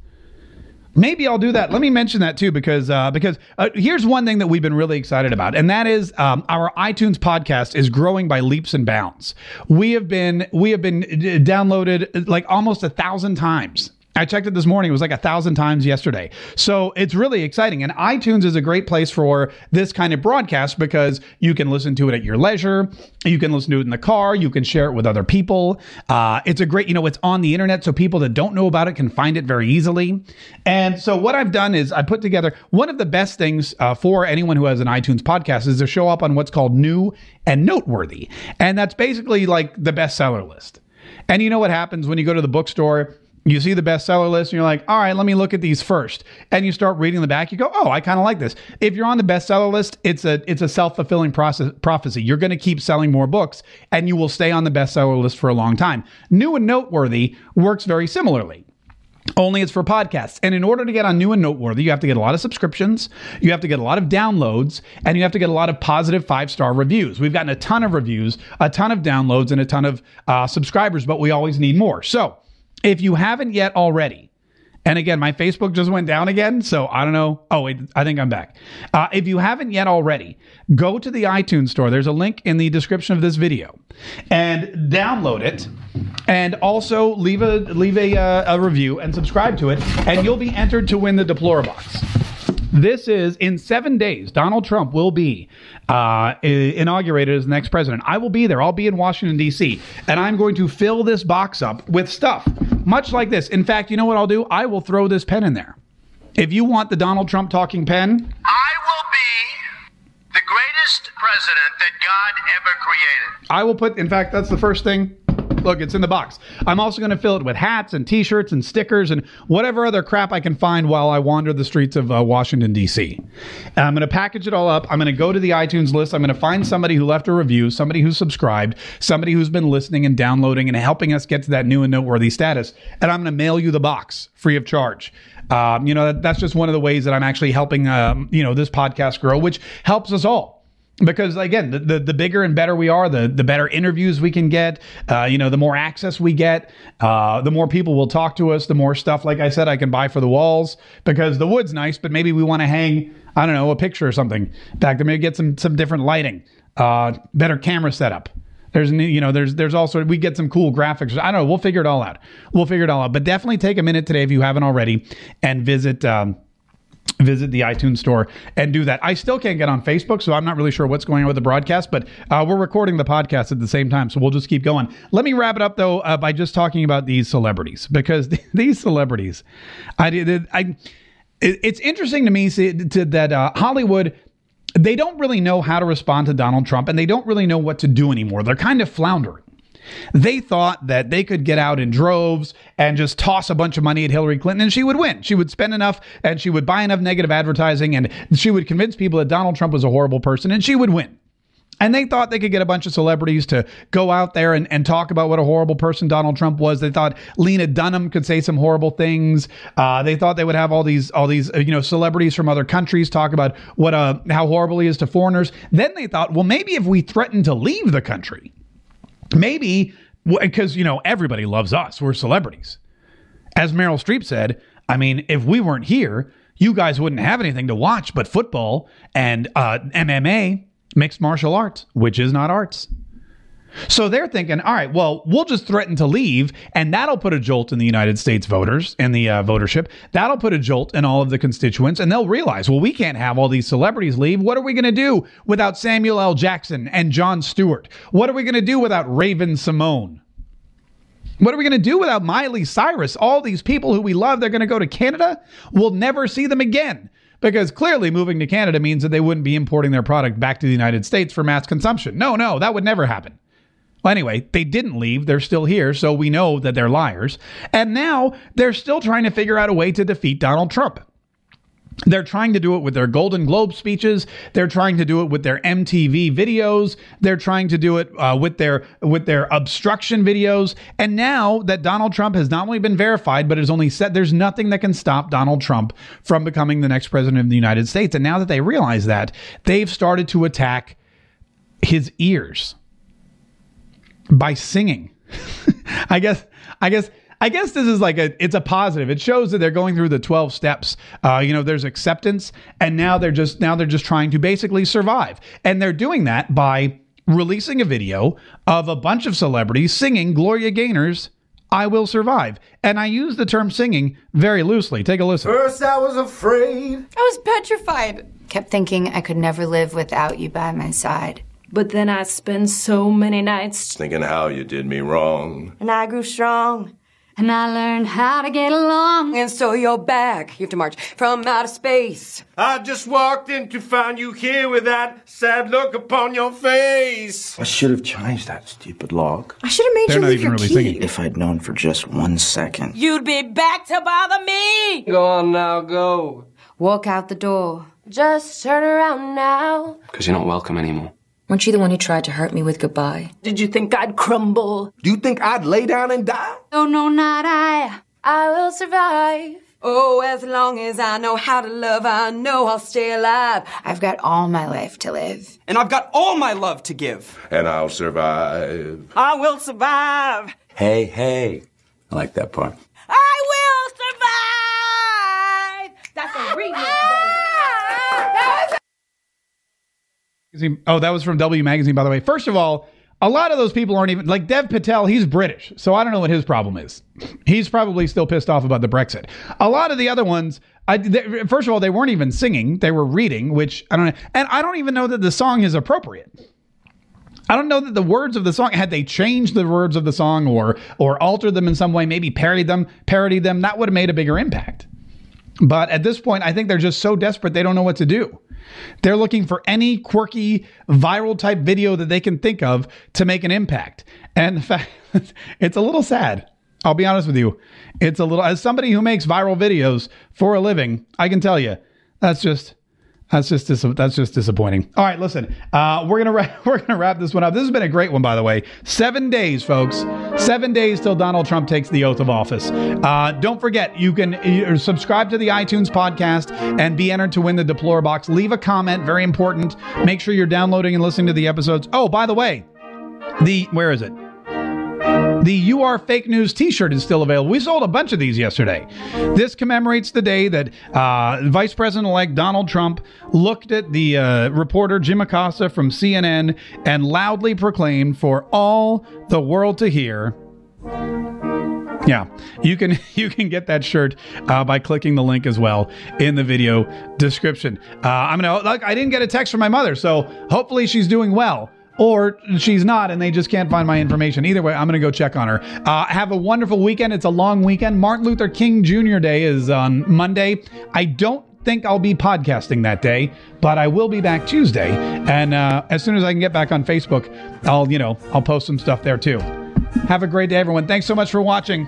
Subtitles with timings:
[0.97, 1.71] Maybe I'll do that.
[1.71, 4.73] Let me mention that too, because uh, because uh, here's one thing that we've been
[4.73, 8.85] really excited about, and that is um, our iTunes podcast is growing by leaps and
[8.85, 9.35] bounds.
[9.67, 13.91] We have been we have been downloaded like almost a thousand times.
[14.17, 14.89] I checked it this morning.
[14.89, 16.29] It was like a thousand times yesterday.
[16.55, 17.83] So it's really exciting.
[17.83, 21.95] And iTunes is a great place for this kind of broadcast because you can listen
[21.95, 22.89] to it at your leisure.
[23.25, 24.33] You can listen to it in the car.
[24.33, 25.81] You can share it with other people.
[26.07, 27.83] Uh, it's a great, you know, it's on the internet.
[27.83, 30.23] So people that don't know about it can find it very easily.
[30.65, 33.95] And so what I've done is I put together one of the best things uh,
[33.95, 37.11] for anyone who has an iTunes podcast is to show up on what's called new
[37.45, 38.29] and noteworthy.
[38.61, 40.79] And that's basically like the bestseller list.
[41.27, 43.15] And you know what happens when you go to the bookstore?
[43.47, 45.79] You see the bestseller list and you're like, all right, let me look at these
[45.79, 46.23] first.
[46.51, 48.55] And you start reading the back, you go, oh, I kind of like this.
[48.81, 52.23] If you're on the bestseller list, it's a it's a self-fulfilling process, prophecy.
[52.23, 55.37] You're going to keep selling more books and you will stay on the bestseller list
[55.37, 56.03] for a long time.
[56.31, 58.65] New and noteworthy works very similarly.
[59.37, 60.39] Only it's for podcasts.
[60.41, 62.33] And in order to get on new and noteworthy, you have to get a lot
[62.33, 63.09] of subscriptions,
[63.41, 65.69] you have to get a lot of downloads, and you have to get a lot
[65.69, 67.19] of positive five star reviews.
[67.19, 70.47] We've gotten a ton of reviews, a ton of downloads, and a ton of uh,
[70.47, 72.01] subscribers, but we always need more.
[72.01, 72.37] So
[72.83, 74.31] if you haven't yet already,
[74.87, 77.41] and again, my Facebook just went down again, so I don't know.
[77.49, 78.55] Oh, wait, I think I'm back.
[78.93, 80.37] Uh, if you haven't yet already,
[80.75, 81.89] go to the iTunes store.
[81.89, 83.79] There's a link in the description of this video,
[84.29, 85.67] and download it,
[86.27, 90.37] and also leave a leave a, uh, a review and subscribe to it, and you'll
[90.37, 92.24] be entered to win the Deplora box.
[92.75, 94.33] This is in seven days.
[94.33, 95.47] Donald Trump will be
[95.87, 98.03] uh, inaugurated as the next president.
[98.05, 98.61] I will be there.
[98.61, 102.45] I'll be in Washington, D.C., and I'm going to fill this box up with stuff,
[102.85, 103.47] much like this.
[103.47, 104.43] In fact, you know what I'll do?
[104.51, 105.77] I will throw this pen in there.
[106.35, 111.91] If you want the Donald Trump talking pen, I will be the greatest president that
[112.03, 113.47] God ever created.
[113.49, 115.15] I will put, in fact, that's the first thing.
[115.65, 116.37] Look, it's in the box.
[116.67, 119.85] I'm also going to fill it with hats and t shirts and stickers and whatever
[119.85, 123.19] other crap I can find while I wander the streets of uh, Washington, D.C.
[123.75, 124.85] And I'm going to package it all up.
[124.91, 126.13] I'm going to go to the iTunes list.
[126.13, 129.69] I'm going to find somebody who left a review, somebody who's subscribed, somebody who's been
[129.69, 132.73] listening and downloading and helping us get to that new and noteworthy status.
[133.01, 135.11] And I'm going to mail you the box free of charge.
[135.49, 138.29] Um, you know, that, that's just one of the ways that I'm actually helping, um,
[138.31, 140.54] you know, this podcast grow, which helps us all
[141.03, 144.31] because again the, the, the bigger and better we are the the better interviews we
[144.31, 146.69] can get uh, you know the more access we get
[147.01, 149.75] uh, the more people will talk to us the more stuff like i said i
[149.75, 150.77] can buy for the walls.
[151.03, 154.07] Because the wood's nice but maybe we want to hang i don't know a picture
[154.07, 155.05] or something back there.
[155.05, 156.43] Maybe get some some different lighting
[156.77, 158.29] uh, better camera setup.
[158.73, 161.17] There's you know there's there's also we get some cool graphics.
[161.17, 162.17] I don't know we'll figure it all out.
[162.53, 163.13] We'll figure it all out.
[163.13, 165.05] But definitely take a minute today if you haven't already
[165.41, 166.35] and visit um,
[167.21, 168.99] visit the iTunes store and do that.
[169.03, 171.35] I still can't get on Facebook, so I'm not really sure what's going on with
[171.35, 174.49] the broadcast, but uh, we're recording the podcast at the same time, so we'll just
[174.49, 174.93] keep going.
[175.11, 178.79] Let me wrap it up though uh, by just talking about these celebrities because these
[178.79, 179.43] celebrities,
[179.97, 180.75] I did, I.
[181.41, 184.17] It's interesting to me see, to, that uh, Hollywood
[184.77, 187.57] they don't really know how to respond to Donald Trump and they don't really know
[187.57, 188.43] what to do anymore.
[188.43, 189.43] They're kind of floundering.
[190.13, 193.83] They thought that they could get out in droves and just toss a bunch of
[193.83, 195.21] money at Hillary Clinton and she would win.
[195.21, 198.95] She would spend enough and she would buy enough negative advertising and she would convince
[198.95, 201.17] people that Donald Trump was a horrible person and she would win.
[201.79, 204.71] And they thought they could get a bunch of celebrities to go out there and,
[204.71, 206.79] and talk about what a horrible person Donald Trump was.
[206.79, 209.49] They thought Lena Dunham could say some horrible things.
[209.75, 212.47] Uh, they thought they would have all these all these uh, you know celebrities from
[212.47, 215.51] other countries talk about what uh, how horrible he is to foreigners.
[215.71, 218.53] Then they thought, well, maybe if we threaten to leave the country,
[219.33, 219.93] maybe
[220.25, 222.01] because you know everybody loves us.
[222.01, 222.77] We're celebrities.
[223.55, 227.67] As meryl streep said i mean if we weren't here you guys wouldn't have anything
[227.67, 230.61] to watch but football and uh, mma
[230.95, 232.89] mixed martial arts which is not arts
[233.87, 237.39] So they're thinking, all right, well, we'll just threaten to leave, and that'll put a
[237.39, 239.87] jolt in the United States voters and the uh, votership.
[240.11, 243.17] That'll put a jolt in all of the constituents, and they'll realize, well, we can't
[243.17, 244.41] have all these celebrities leave.
[244.41, 246.33] What are we going to do without Samuel L.
[246.33, 247.87] Jackson and Jon Stewart?
[248.11, 250.21] What are we going to do without Raven-Symoné?
[251.39, 253.17] What are we going to do without Miley Cyrus?
[253.17, 255.41] All these people who we love, they're going to go to Canada.
[255.73, 257.09] We'll never see them again
[257.41, 260.65] because clearly moving to Canada means that they wouldn't be importing their product back to
[260.65, 262.17] the United States for mass consumption.
[262.17, 263.37] No, no, that would never happen.
[264.05, 265.25] Well, anyway, they didn't leave.
[265.25, 267.39] They're still here, so we know that they're liars.
[267.73, 270.99] And now they're still trying to figure out a way to defeat Donald Trump.
[272.05, 274.27] They're trying to do it with their Golden Globe speeches.
[274.53, 276.97] They're trying to do it with their MTV videos.
[277.21, 280.75] They're trying to do it uh, with their with their obstruction videos.
[280.99, 284.33] And now that Donald Trump has not only been verified, but has only said there's
[284.33, 288.13] nothing that can stop Donald Trump from becoming the next president of the United States.
[288.13, 289.31] And now that they realize that,
[289.63, 290.95] they've started to attack
[291.81, 292.75] his ears
[294.29, 295.11] by singing.
[296.09, 296.45] I guess.
[296.81, 297.09] I guess
[297.41, 299.09] I guess this is like a it's a positive.
[299.09, 300.97] It shows that they're going through the 12 steps.
[301.23, 304.85] Uh, you know, there's acceptance and now they're just now they're just trying to basically
[304.85, 305.39] survive.
[305.63, 310.71] And they're doing that by releasing a video of a bunch of celebrities singing Gloria
[310.71, 311.29] Gaynor's
[311.71, 312.59] I Will Survive.
[312.83, 315.03] And I use the term singing very loosely.
[315.03, 315.51] Take a listen.
[315.51, 317.05] First I was afraid.
[317.17, 318.31] I was petrified.
[318.49, 321.43] Kept thinking I could never live without you by my side.
[321.75, 325.75] But then I spent so many nights Thinking how you did me wrong.
[325.81, 326.95] and I grew strong.
[327.37, 329.35] And I learned how to get along.
[329.37, 330.57] And so you're back.
[330.57, 332.45] You have to march from outer space.
[332.57, 337.59] I just walked in to find you here with that sad look upon your face.
[337.59, 339.53] I should have changed that stupid log.
[339.61, 340.73] I should have made They're you not leave even your really key.
[340.75, 341.03] singing.
[341.03, 342.95] If I'd known for just one second.
[342.95, 345.01] You'd be back to bother me.
[345.01, 346.45] Go on now, go.
[346.79, 347.85] Walk out the door.
[348.07, 349.97] Just turn around now.
[350.09, 351.11] Because you're not welcome anymore.
[351.47, 353.31] Weren't you the one who tried to hurt me with goodbye?
[353.43, 354.91] Did you think I'd crumble?
[355.03, 356.55] Do you think I'd lay down and die?
[356.71, 357.99] Oh, no, not I.
[358.23, 359.61] I will survive.
[359.83, 363.61] Oh, as long as I know how to love, I know I'll stay alive.
[363.83, 365.59] I've got all my life to live.
[365.67, 367.37] And I've got all my love to give.
[367.51, 369.05] And I'll survive.
[369.15, 370.55] I will survive.
[370.73, 371.61] Hey, hey.
[372.11, 372.73] I like that part.
[373.07, 373.91] I will
[375.91, 376.13] survive.
[376.15, 376.94] That's a remix.
[380.55, 382.19] Magazine- Oh, that was from W Magazine, by the way.
[382.19, 382.87] First of all,
[383.21, 385.05] a lot of those people aren't even like Dev Patel.
[385.05, 387.01] He's British, so I don't know what his problem is.
[387.45, 389.25] He's probably still pissed off about the Brexit.
[389.59, 392.79] A lot of the other ones, I, they, first of all, they weren't even singing;
[392.79, 394.13] they were reading, which I don't know.
[394.33, 396.29] And I don't even know that the song is appropriate.
[397.49, 400.03] I don't know that the words of the song had they changed the words of
[400.03, 403.77] the song or or altered them in some way, maybe parodied them, parodied them, that
[403.77, 404.87] would have made a bigger impact.
[405.61, 408.05] But at this point, I think they're just so desperate they don't know what to
[408.05, 408.39] do.
[409.01, 413.43] They're looking for any quirky viral type video that they can think of to make
[413.43, 414.03] an impact.
[414.35, 414.89] And the fact
[415.59, 416.49] it's a little sad.
[416.83, 417.59] I'll be honest with you.
[417.99, 421.59] It's a little as somebody who makes viral videos for a living, I can tell
[421.59, 421.77] you
[422.19, 422.75] that's just
[423.31, 424.89] that's just dis- that's just disappointing.
[424.95, 427.53] All right, listen, uh, we're gonna ra- we're gonna wrap this one up.
[427.53, 428.63] This has been a great one, by the way.
[428.83, 430.05] Seven days, folks.
[430.37, 432.69] Seven days till Donald Trump takes the oath of office.
[432.71, 437.41] Uh, don't forget, you can uh, subscribe to the iTunes podcast and be entered to
[437.41, 438.29] win the Deplore box.
[438.29, 439.75] Leave a comment, very important.
[440.05, 441.87] Make sure you're downloading and listening to the episodes.
[441.93, 442.65] Oh, by the way,
[443.41, 444.11] the where is it?
[445.45, 447.51] The You Are Fake News t shirt is still available.
[447.51, 448.87] We sold a bunch of these yesterday.
[449.35, 454.49] This commemorates the day that uh, Vice President elect Donald Trump looked at the uh,
[454.49, 460.35] reporter Jim Acosta from CNN and loudly proclaimed for all the world to hear.
[462.07, 462.25] Yeah,
[462.63, 464.15] you can you can get that shirt
[464.47, 466.85] uh, by clicking the link as well in the video
[467.17, 467.79] description.
[468.03, 468.79] Uh, I'm gonna.
[468.83, 472.83] I didn't get a text from my mother, so hopefully she's doing well or she's
[472.85, 474.45] not and they just can't find my information.
[474.45, 475.61] Either way, I'm going to go check on her.
[475.85, 477.13] Uh, have a wonderful weekend.
[477.13, 477.99] It's a long weekend.
[477.99, 479.19] Martin Luther King Jr.
[479.19, 480.61] Day is on Monday.
[480.93, 484.91] I don't think I'll be podcasting that day, but I will be back Tuesday.
[485.27, 487.27] And uh, as soon as I can get back on Facebook,
[487.65, 489.39] I'll, you know, I'll post some stuff there too.
[490.07, 490.87] Have a great day, everyone.
[490.87, 491.87] Thanks so much for watching.